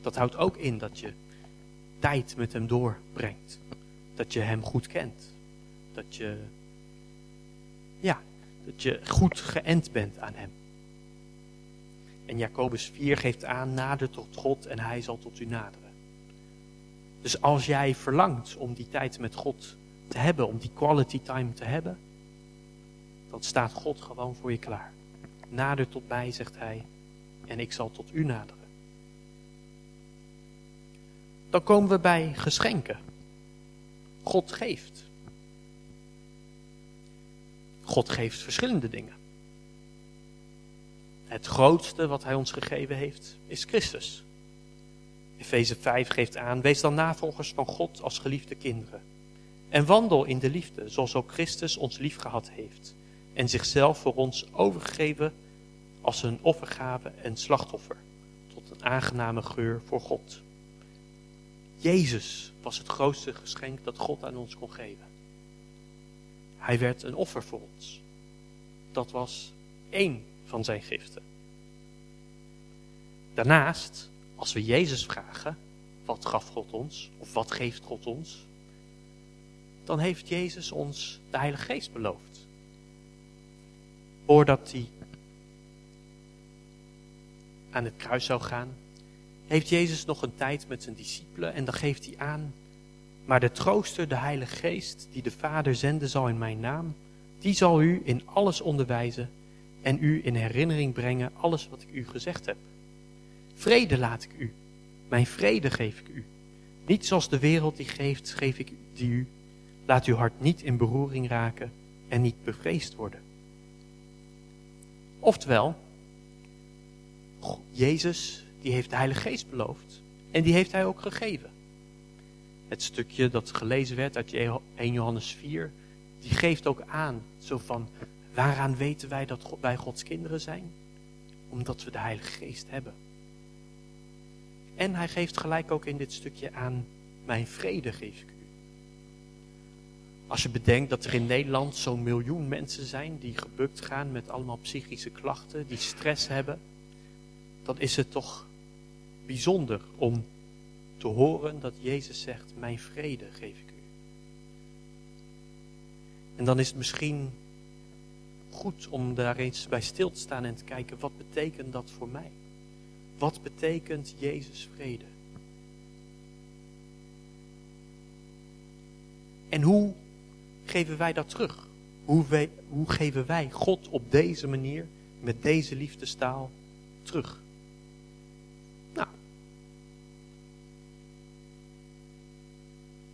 Dat 0.00 0.16
houdt 0.16 0.36
ook 0.36 0.56
in 0.56 0.78
dat 0.78 0.98
je 0.98 1.12
tijd 1.98 2.36
met 2.36 2.52
hem 2.52 2.66
doorbrengt. 2.66 3.60
Dat 4.14 4.32
je 4.32 4.40
hem 4.40 4.62
goed 4.62 4.86
kent. 4.86 5.34
Dat 5.92 6.16
je, 6.16 6.36
ja, 8.00 8.20
dat 8.64 8.82
je 8.82 9.00
goed 9.06 9.40
geënt 9.40 9.92
bent 9.92 10.18
aan 10.18 10.34
hem. 10.34 10.50
En 12.26 12.38
Jacobus 12.38 12.90
4 12.94 13.16
geeft 13.16 13.44
aan, 13.44 13.74
nader 13.74 14.10
tot 14.10 14.36
God 14.36 14.66
en 14.66 14.78
hij 14.78 15.00
zal 15.00 15.18
tot 15.18 15.40
u 15.40 15.46
naderen. 15.46 15.90
Dus 17.22 17.40
als 17.40 17.66
jij 17.66 17.94
verlangt 17.94 18.56
om 18.56 18.74
die 18.74 18.88
tijd 18.88 19.18
met 19.18 19.34
God 19.34 19.76
te 20.08 20.18
hebben, 20.18 20.46
om 20.46 20.58
die 20.58 20.70
quality 20.74 21.20
time 21.20 21.52
te 21.52 21.64
hebben, 21.64 21.98
dan 23.30 23.42
staat 23.42 23.72
God 23.72 24.00
gewoon 24.00 24.34
voor 24.34 24.50
je 24.50 24.58
klaar. 24.58 24.92
Nader 25.48 25.88
tot 25.88 26.08
mij, 26.08 26.32
zegt 26.32 26.58
hij, 26.58 26.84
en 27.46 27.60
ik 27.60 27.72
zal 27.72 27.90
tot 27.90 28.08
u 28.12 28.24
naderen. 28.24 28.64
Dan 31.50 31.62
komen 31.62 31.88
we 31.88 31.98
bij 31.98 32.32
geschenken. 32.34 32.98
God 34.22 34.52
geeft. 34.52 35.04
God 37.82 38.08
geeft 38.08 38.38
verschillende 38.38 38.88
dingen. 38.88 39.14
Het 41.26 41.46
grootste 41.46 42.06
wat 42.06 42.24
hij 42.24 42.34
ons 42.34 42.52
gegeven 42.52 42.96
heeft 42.96 43.36
is 43.46 43.64
Christus. 43.64 44.24
Efeze 45.38 45.76
5 45.76 46.08
geeft 46.08 46.36
aan, 46.36 46.60
wees 46.60 46.80
dan 46.80 46.94
navolgers 46.94 47.52
van 47.52 47.66
God 47.66 48.02
als 48.02 48.18
geliefde 48.18 48.54
kinderen. 48.54 49.00
En 49.68 49.86
wandel 49.86 50.24
in 50.24 50.38
de 50.38 50.50
liefde, 50.50 50.88
zoals 50.88 51.14
ook 51.14 51.32
Christus 51.32 51.76
ons 51.76 51.98
lief 51.98 52.16
gehad 52.16 52.50
heeft. 52.50 52.94
En 53.36 53.48
zichzelf 53.48 53.98
voor 53.98 54.14
ons 54.14 54.46
overgegeven 54.52 55.32
als 56.00 56.22
een 56.22 56.38
offergave 56.42 57.08
en 57.22 57.36
slachtoffer. 57.36 57.96
Tot 58.54 58.70
een 58.70 58.84
aangename 58.84 59.42
geur 59.42 59.80
voor 59.84 60.00
God. 60.00 60.40
Jezus 61.76 62.52
was 62.62 62.78
het 62.78 62.86
grootste 62.86 63.34
geschenk 63.34 63.84
dat 63.84 63.98
God 63.98 64.24
aan 64.24 64.36
ons 64.36 64.56
kon 64.56 64.72
geven. 64.72 65.06
Hij 66.58 66.78
werd 66.78 67.02
een 67.02 67.14
offer 67.14 67.42
voor 67.42 67.60
ons. 67.74 68.00
Dat 68.92 69.10
was 69.10 69.52
één 69.90 70.24
van 70.44 70.64
zijn 70.64 70.82
giften. 70.82 71.22
Daarnaast, 73.34 74.10
als 74.36 74.52
we 74.52 74.64
Jezus 74.64 75.06
vragen, 75.06 75.58
wat 76.04 76.26
gaf 76.26 76.48
God 76.48 76.70
ons, 76.70 77.10
of 77.18 77.32
wat 77.32 77.50
geeft 77.50 77.82
God 77.82 78.06
ons, 78.06 78.46
dan 79.84 79.98
heeft 79.98 80.28
Jezus 80.28 80.72
ons 80.72 81.20
de 81.30 81.38
Heilige 81.38 81.64
Geest 81.64 81.92
beloofd. 81.92 82.35
Voordat 84.26 84.72
hij 84.72 84.88
aan 87.70 87.84
het 87.84 87.96
kruis 87.96 88.24
zou 88.24 88.40
gaan, 88.40 88.68
heeft 89.46 89.68
Jezus 89.68 90.04
nog 90.04 90.22
een 90.22 90.34
tijd 90.34 90.68
met 90.68 90.82
zijn 90.82 90.94
discipelen 90.94 91.54
en 91.54 91.64
dan 91.64 91.74
geeft 91.74 92.06
hij 92.06 92.14
aan, 92.18 92.54
maar 93.24 93.40
de 93.40 93.52
trooster, 93.52 94.08
de 94.08 94.16
Heilige 94.16 94.56
Geest, 94.56 95.08
die 95.12 95.22
de 95.22 95.30
Vader 95.30 95.74
zenden 95.74 96.08
zal 96.08 96.28
in 96.28 96.38
mijn 96.38 96.60
naam, 96.60 96.94
die 97.38 97.54
zal 97.54 97.82
u 97.82 98.00
in 98.04 98.22
alles 98.24 98.60
onderwijzen 98.60 99.30
en 99.82 99.98
u 100.00 100.20
in 100.24 100.34
herinnering 100.34 100.92
brengen 100.92 101.30
alles 101.34 101.68
wat 101.68 101.82
ik 101.82 101.88
u 101.92 102.06
gezegd 102.06 102.46
heb. 102.46 102.56
Vrede 103.54 103.98
laat 103.98 104.22
ik 104.22 104.30
u, 104.38 104.52
mijn 105.08 105.26
vrede 105.26 105.70
geef 105.70 106.00
ik 106.00 106.08
u. 106.08 106.24
Niet 106.86 107.06
zoals 107.06 107.28
de 107.28 107.38
wereld 107.38 107.76
die 107.76 107.88
geeft, 107.88 108.34
geef 108.34 108.58
ik 108.58 108.72
die 108.92 109.10
u. 109.10 109.26
Laat 109.86 110.04
uw 110.04 110.16
hart 110.16 110.40
niet 110.40 110.62
in 110.62 110.76
beroering 110.76 111.28
raken 111.28 111.72
en 112.08 112.22
niet 112.22 112.44
bevreesd 112.44 112.94
worden. 112.94 113.25
Oftewel, 115.26 115.74
Jezus 117.70 118.44
die 118.60 118.72
heeft 118.72 118.90
de 118.90 118.96
Heilige 118.96 119.20
Geest 119.20 119.50
beloofd 119.50 120.02
en 120.30 120.42
die 120.42 120.52
heeft 120.52 120.72
hij 120.72 120.84
ook 120.84 121.00
gegeven. 121.00 121.50
Het 122.68 122.82
stukje 122.82 123.28
dat 123.28 123.56
gelezen 123.56 123.96
werd 123.96 124.16
uit 124.16 124.32
1 124.32 124.60
Johannes 124.92 125.30
4, 125.32 125.72
die 126.20 126.30
geeft 126.30 126.66
ook 126.66 126.82
aan, 126.86 127.22
zo 127.38 127.58
van, 127.58 127.88
waaraan 128.34 128.76
weten 128.76 129.08
wij 129.08 129.26
dat 129.26 129.56
wij 129.60 129.76
Gods 129.76 130.02
kinderen 130.02 130.40
zijn? 130.40 130.70
Omdat 131.48 131.84
we 131.84 131.90
de 131.90 131.98
Heilige 131.98 132.30
Geest 132.30 132.66
hebben. 132.68 132.94
En 134.76 134.94
hij 134.94 135.08
geeft 135.08 135.40
gelijk 135.40 135.70
ook 135.70 135.86
in 135.86 135.96
dit 135.96 136.12
stukje 136.12 136.52
aan, 136.52 136.86
mijn 137.24 137.46
vrede 137.46 137.92
geef 137.92 138.20
ik. 138.20 138.35
Als 140.26 140.42
je 140.42 140.48
bedenkt 140.48 140.90
dat 140.90 141.04
er 141.04 141.14
in 141.14 141.26
Nederland 141.26 141.76
zo'n 141.76 142.02
miljoen 142.02 142.48
mensen 142.48 142.84
zijn 142.84 143.18
die 143.18 143.36
gebukt 143.36 143.84
gaan 143.84 144.12
met 144.12 144.30
allemaal 144.30 144.58
psychische 144.62 145.10
klachten, 145.10 145.66
die 145.66 145.76
stress 145.76 146.28
hebben, 146.28 146.58
dan 147.62 147.78
is 147.78 147.96
het 147.96 148.10
toch 148.10 148.46
bijzonder 149.26 149.80
om 149.96 150.24
te 150.96 151.06
horen 151.06 151.60
dat 151.60 151.72
Jezus 151.80 152.20
zegt, 152.20 152.52
mijn 152.58 152.78
vrede 152.78 153.24
geef 153.30 153.56
ik 153.56 153.68
u. 153.68 153.82
En 156.36 156.44
dan 156.44 156.58
is 156.58 156.66
het 156.68 156.76
misschien 156.76 157.30
goed 158.50 158.88
om 158.88 159.14
daar 159.14 159.36
eens 159.36 159.68
bij 159.68 159.80
stil 159.80 160.10
te 160.10 160.20
staan 160.20 160.44
en 160.44 160.54
te 160.54 160.64
kijken, 160.64 160.98
wat 161.00 161.12
betekent 161.16 161.72
dat 161.72 161.90
voor 161.98 162.08
mij? 162.08 162.30
Wat 163.18 163.42
betekent 163.42 164.14
Jezus 164.18 164.68
vrede? 164.74 165.04
En 169.48 169.62
hoe 169.62 169.92
geven 170.76 170.98
wij 170.98 171.12
dat 171.12 171.28
terug? 171.28 171.68
Hoe, 172.04 172.48
hoe 172.68 172.90
geven 172.90 173.26
wij 173.26 173.50
God 173.50 173.88
op 173.88 174.10
deze 174.10 174.48
manier, 174.48 174.86
met 175.20 175.42
deze 175.42 175.76
liefdestaal, 175.76 176.50
terug? 177.02 177.40
Nou, 178.94 179.08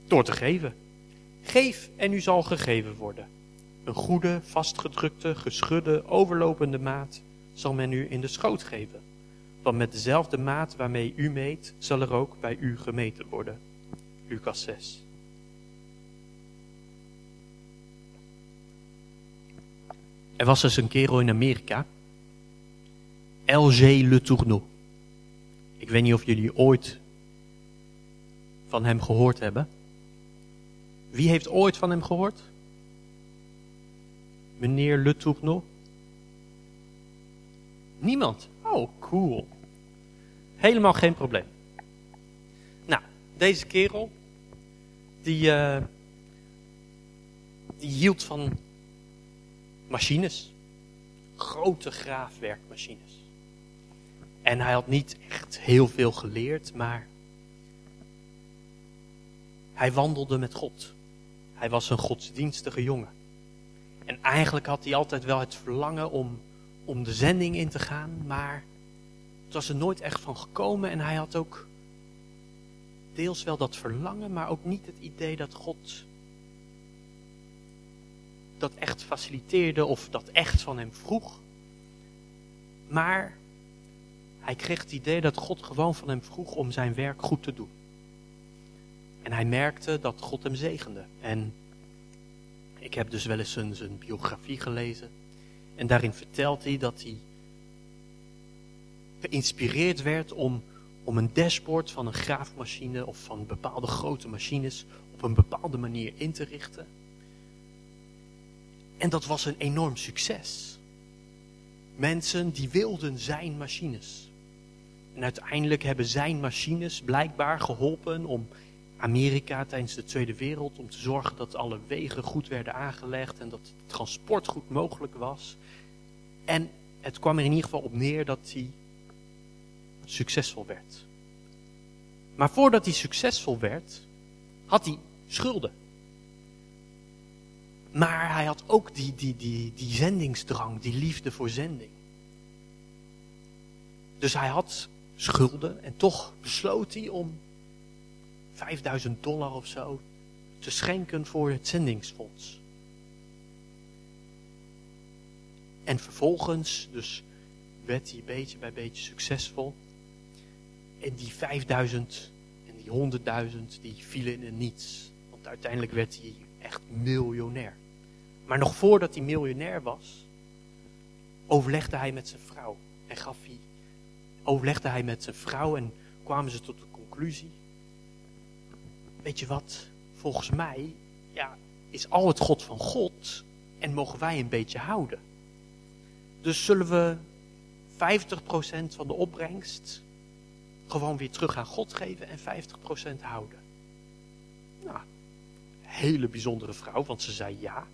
door 0.07 0.25
te 0.25 0.33
geven. 0.33 0.75
Geef 1.42 1.90
en 1.96 2.12
u 2.12 2.20
zal 2.20 2.42
gegeven 2.42 2.94
worden. 2.94 3.27
Een 3.85 3.94
goede, 3.94 4.40
vastgedrukte, 4.42 5.35
geschudde, 5.35 6.07
overlopende 6.07 6.79
maat 6.79 7.22
zal 7.55 7.72
men 7.72 7.92
u 7.92 8.07
in 8.11 8.20
de 8.20 8.29
schoot 8.29 8.62
geven. 8.62 9.01
Want 9.62 9.77
met 9.77 9.92
dezelfde 9.92 10.38
maat 10.38 10.77
waarmee 10.77 11.12
u 11.16 11.31
meet, 11.31 11.75
zal 11.79 12.01
er 12.01 12.12
ook 12.12 12.37
bij 12.40 12.57
u 12.61 12.79
gemeten 12.79 13.27
worden. 13.29 13.59
Lucas 14.29 14.62
6. 14.62 15.03
Er 20.42 20.48
was 20.48 20.62
eens 20.62 20.76
een 20.76 20.88
kerel 20.88 21.20
in 21.20 21.28
Amerika. 21.28 21.87
LG 23.46 23.81
Le 23.81 24.20
Tourneau. 24.22 24.62
Ik 25.76 25.88
weet 25.88 26.02
niet 26.02 26.14
of 26.14 26.26
jullie 26.26 26.57
ooit 26.57 26.98
van 28.68 28.85
hem 28.85 29.00
gehoord 29.00 29.38
hebben. 29.38 29.68
Wie 31.11 31.28
heeft 31.28 31.48
ooit 31.48 31.76
van 31.76 31.90
hem 31.90 32.02
gehoord? 32.02 32.40
Meneer 34.59 34.98
Le 34.98 35.16
Tourneau? 35.16 35.61
Niemand. 37.98 38.48
Oh, 38.62 38.88
cool. 38.98 39.46
Helemaal 40.57 40.92
geen 40.92 41.14
probleem. 41.14 41.46
Nou, 42.87 43.02
deze 43.37 43.66
kerel, 43.66 44.11
die, 45.22 45.46
uh, 45.46 45.76
die 47.78 47.90
hield 47.90 48.22
van 48.22 48.59
machines. 49.92 50.52
Grote 51.37 51.90
graafwerkmachines. 51.90 53.20
En 54.42 54.61
hij 54.61 54.72
had 54.72 54.87
niet 54.87 55.16
echt 55.28 55.61
heel 55.61 55.88
veel 55.88 56.12
geleerd, 56.12 56.74
maar 56.74 57.07
hij 59.72 59.92
wandelde 59.92 60.38
met 60.38 60.55
God. 60.55 60.92
Hij 61.55 61.70
was 61.70 61.90
een 61.90 61.98
godsdienstige 61.98 62.83
jongen. 62.83 63.09
En 64.05 64.22
eigenlijk 64.22 64.66
had 64.66 64.85
hij 64.85 64.94
altijd 64.94 65.24
wel 65.24 65.38
het 65.38 65.55
verlangen 65.55 66.11
om 66.11 66.38
om 66.85 67.05
de 67.05 67.12
zending 67.12 67.57
in 67.57 67.68
te 67.68 67.78
gaan, 67.78 68.26
maar 68.26 68.64
het 69.44 69.55
was 69.55 69.68
er 69.68 69.76
nooit 69.76 70.00
echt 70.00 70.20
van 70.20 70.37
gekomen 70.37 70.90
en 70.90 71.00
hij 71.00 71.14
had 71.14 71.37
ook 71.37 71.66
deels 73.14 73.42
wel 73.42 73.57
dat 73.57 73.76
verlangen, 73.76 74.33
maar 74.33 74.48
ook 74.48 74.64
niet 74.64 74.87
het 74.87 74.98
idee 75.00 75.37
dat 75.37 75.55
God 75.55 76.05
dat 78.62 78.75
echt 78.75 79.03
faciliteerde 79.03 79.85
of 79.85 80.09
dat 80.11 80.29
echt 80.29 80.62
van 80.62 80.79
hem 80.79 80.92
vroeg. 80.92 81.40
Maar 82.88 83.37
hij 84.40 84.55
kreeg 84.55 84.81
het 84.81 84.92
idee 84.92 85.20
dat 85.20 85.37
God 85.37 85.62
gewoon 85.62 85.94
van 85.94 86.09
hem 86.09 86.22
vroeg 86.22 86.55
om 86.55 86.70
zijn 86.70 86.94
werk 86.94 87.22
goed 87.22 87.42
te 87.42 87.55
doen. 87.55 87.68
En 89.22 89.33
hij 89.33 89.44
merkte 89.44 89.98
dat 90.01 90.20
God 90.20 90.42
hem 90.42 90.55
zegende. 90.55 91.05
En 91.20 91.55
ik 92.79 92.94
heb 92.94 93.11
dus 93.11 93.25
wel 93.25 93.38
eens 93.38 93.53
zijn, 93.53 93.98
biografie 93.98 94.61
gelezen. 94.61 95.11
En 95.75 95.87
daarin 95.87 96.12
vertelt 96.12 96.64
hij 96.64 96.79
dat 96.79 97.03
hij 97.03 97.16
geïnspireerd 99.20 100.03
werd 100.03 100.33
om, 100.33 100.62
om 101.05 101.18
een 101.18 101.31
dashboard 101.33 101.90
van 101.90 102.07
een 102.07 102.12
graafmachine 102.12 103.07
of 103.07 103.18
van 103.18 103.46
bepaalde 103.46 103.87
grote 103.87 104.29
machines 104.29 104.85
op 105.14 105.22
een 105.22 105.35
bepaalde 105.35 105.79
manier 105.79 106.12
in 106.16 106.33
te 106.33 106.44
richten. 106.44 106.87
En 109.02 109.10
dat 109.10 109.26
was 109.26 109.44
een 109.44 109.54
enorm 109.58 109.96
succes. 109.96 110.78
Mensen 111.96 112.50
die 112.50 112.68
wilden 112.68 113.18
zijn 113.18 113.56
machines. 113.56 114.30
En 115.14 115.22
uiteindelijk 115.22 115.82
hebben 115.82 116.06
zijn 116.06 116.40
machines 116.40 117.00
blijkbaar 117.00 117.60
geholpen 117.60 118.24
om 118.24 118.48
Amerika 118.96 119.64
tijdens 119.64 119.94
de 119.94 120.04
Tweede 120.04 120.34
Wereld 120.34 120.78
om 120.78 120.90
te 120.90 120.98
zorgen 120.98 121.36
dat 121.36 121.56
alle 121.56 121.78
wegen 121.86 122.22
goed 122.22 122.48
werden 122.48 122.74
aangelegd 122.74 123.38
en 123.38 123.48
dat 123.48 123.60
het 123.60 123.72
transport 123.86 124.48
goed 124.48 124.70
mogelijk 124.70 125.14
was. 125.14 125.56
En 126.44 126.70
het 127.00 127.18
kwam 127.18 127.38
er 127.38 127.44
in 127.44 127.50
ieder 127.50 127.64
geval 127.64 127.80
op 127.80 127.94
neer 127.94 128.24
dat 128.24 128.50
hij 128.52 128.70
succesvol 130.04 130.66
werd. 130.66 131.04
Maar 132.34 132.50
voordat 132.50 132.84
hij 132.84 132.94
succesvol 132.94 133.58
werd, 133.58 134.00
had 134.66 134.84
hij 134.84 134.98
schulden. 135.26 135.72
Maar 137.92 138.35
hij 138.35 138.44
had 138.44 138.62
ook 138.66 138.94
die, 138.94 139.14
die, 139.14 139.37
die, 139.37 139.72
die 139.74 139.90
zendingsdrang, 139.94 140.81
die 140.81 140.94
liefde 140.94 141.31
voor 141.31 141.48
zending. 141.48 141.90
Dus 144.18 144.35
hij 144.35 144.48
had 144.48 144.88
schulden 145.16 145.83
en 145.83 145.96
toch 145.96 146.33
besloot 146.40 146.94
hij 146.94 147.09
om 147.09 147.38
5000 148.52 149.22
dollar 149.22 149.55
of 149.55 149.66
zo 149.66 150.00
te 150.59 150.70
schenken 150.70 151.26
voor 151.26 151.50
het 151.50 151.68
zendingsfonds. 151.68 152.61
En 155.85 155.98
vervolgens, 155.98 156.88
dus 156.92 157.22
werd 157.85 158.11
hij 158.11 158.22
beetje 158.26 158.59
bij 158.59 158.72
beetje 158.72 159.02
succesvol. 159.02 159.74
En 161.00 161.14
die 161.14 161.33
5000 161.33 162.31
en 162.68 162.74
die 162.83 163.20
100.000 163.76 163.81
die 163.81 163.94
vielen 163.98 164.33
in 164.33 164.44
het 164.44 164.59
niets. 164.59 165.11
Want 165.31 165.46
uiteindelijk 165.46 165.92
werd 165.92 166.18
hij 166.20 166.35
echt 166.59 166.81
miljonair. 166.88 167.74
Maar 168.44 168.59
nog 168.59 168.74
voordat 168.74 169.14
hij 169.14 169.24
miljonair 169.24 169.83
was, 169.83 170.26
overlegde 171.46 171.96
hij 171.96 172.12
met 172.12 172.28
zijn 172.28 172.40
vrouw. 172.40 172.76
En 173.07 173.16
gaf 173.16 173.37
hij, 173.44 173.59
overlegde 174.42 174.88
hij 174.88 175.02
met 175.02 175.22
zijn 175.22 175.37
vrouw 175.37 175.76
en 175.76 175.92
kwamen 176.22 176.50
ze 176.50 176.61
tot 176.61 176.78
de 176.78 176.85
conclusie. 176.90 177.50
Weet 179.22 179.40
je 179.40 179.46
wat, 179.46 179.87
volgens 180.14 180.50
mij 180.50 180.94
ja, 181.33 181.57
is 181.90 182.11
al 182.11 182.28
het 182.28 182.38
God 182.38 182.62
van 182.62 182.78
God 182.78 183.44
en 183.78 183.94
mogen 183.94 184.18
wij 184.18 184.38
een 184.38 184.48
beetje 184.48 184.78
houden. 184.78 185.18
Dus 186.40 186.64
zullen 186.64 186.88
we 186.88 187.16
50% 187.92 188.94
van 188.94 189.07
de 189.07 189.12
opbrengst 189.12 190.02
gewoon 190.87 191.16
weer 191.16 191.31
terug 191.31 191.57
aan 191.57 191.66
God 191.66 191.94
geven 191.94 192.28
en 192.28 192.38
50% 192.38 193.20
houden. 193.20 193.59
Nou, 194.85 194.98
hele 195.81 196.28
bijzondere 196.28 196.72
vrouw, 196.72 197.05
want 197.05 197.22
ze 197.22 197.33
zei 197.33 197.57
ja. 197.61 197.87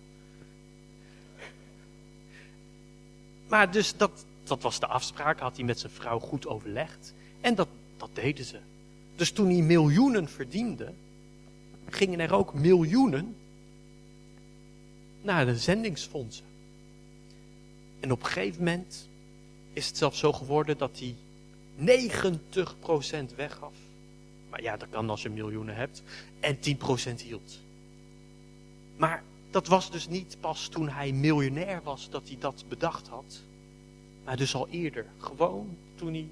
Maar 3.49 3.71
dus 3.71 3.97
dat, 3.97 4.25
dat 4.43 4.61
was 4.61 4.79
de 4.79 4.87
afspraak, 4.87 5.39
had 5.39 5.55
hij 5.55 5.65
met 5.65 5.79
zijn 5.79 5.91
vrouw 5.91 6.19
goed 6.19 6.47
overlegd. 6.47 7.13
En 7.41 7.55
dat, 7.55 7.67
dat 7.97 8.09
deden 8.13 8.45
ze. 8.45 8.59
Dus 9.15 9.31
toen 9.31 9.49
hij 9.49 9.61
miljoenen 9.61 10.29
verdiende, 10.29 10.93
gingen 11.89 12.19
er 12.19 12.33
ook 12.33 12.53
miljoenen 12.53 13.35
naar 15.21 15.45
de 15.45 15.57
zendingsfondsen. 15.57 16.45
En 17.99 18.11
op 18.11 18.19
een 18.19 18.25
gegeven 18.25 18.63
moment 18.63 19.07
is 19.73 19.87
het 19.87 19.97
zelfs 19.97 20.19
zo 20.19 20.33
geworden 20.33 20.77
dat 20.77 20.99
hij 20.99 21.15
90% 23.31 23.35
weggaf. 23.35 23.73
Maar 24.49 24.61
ja, 24.61 24.77
dat 24.77 24.89
kan 24.89 25.09
als 25.09 25.21
je 25.21 25.29
miljoenen 25.29 25.75
hebt. 25.75 26.03
En 26.39 26.57
10% 26.57 26.59
hield. 27.23 27.59
Maar 28.97 29.23
dat 29.51 29.67
was 29.67 29.91
dus 29.91 30.07
niet 30.07 30.37
pas 30.39 30.67
toen 30.67 30.89
hij 30.89 31.11
miljonair 31.11 31.81
was 31.83 32.09
dat 32.09 32.27
hij 32.27 32.37
dat 32.39 32.63
bedacht 32.67 33.07
had. 33.07 33.41
Maar 34.23 34.37
dus 34.37 34.55
al 34.55 34.67
eerder. 34.67 35.05
Gewoon 35.17 35.77
toen 35.95 36.13
hij 36.13 36.29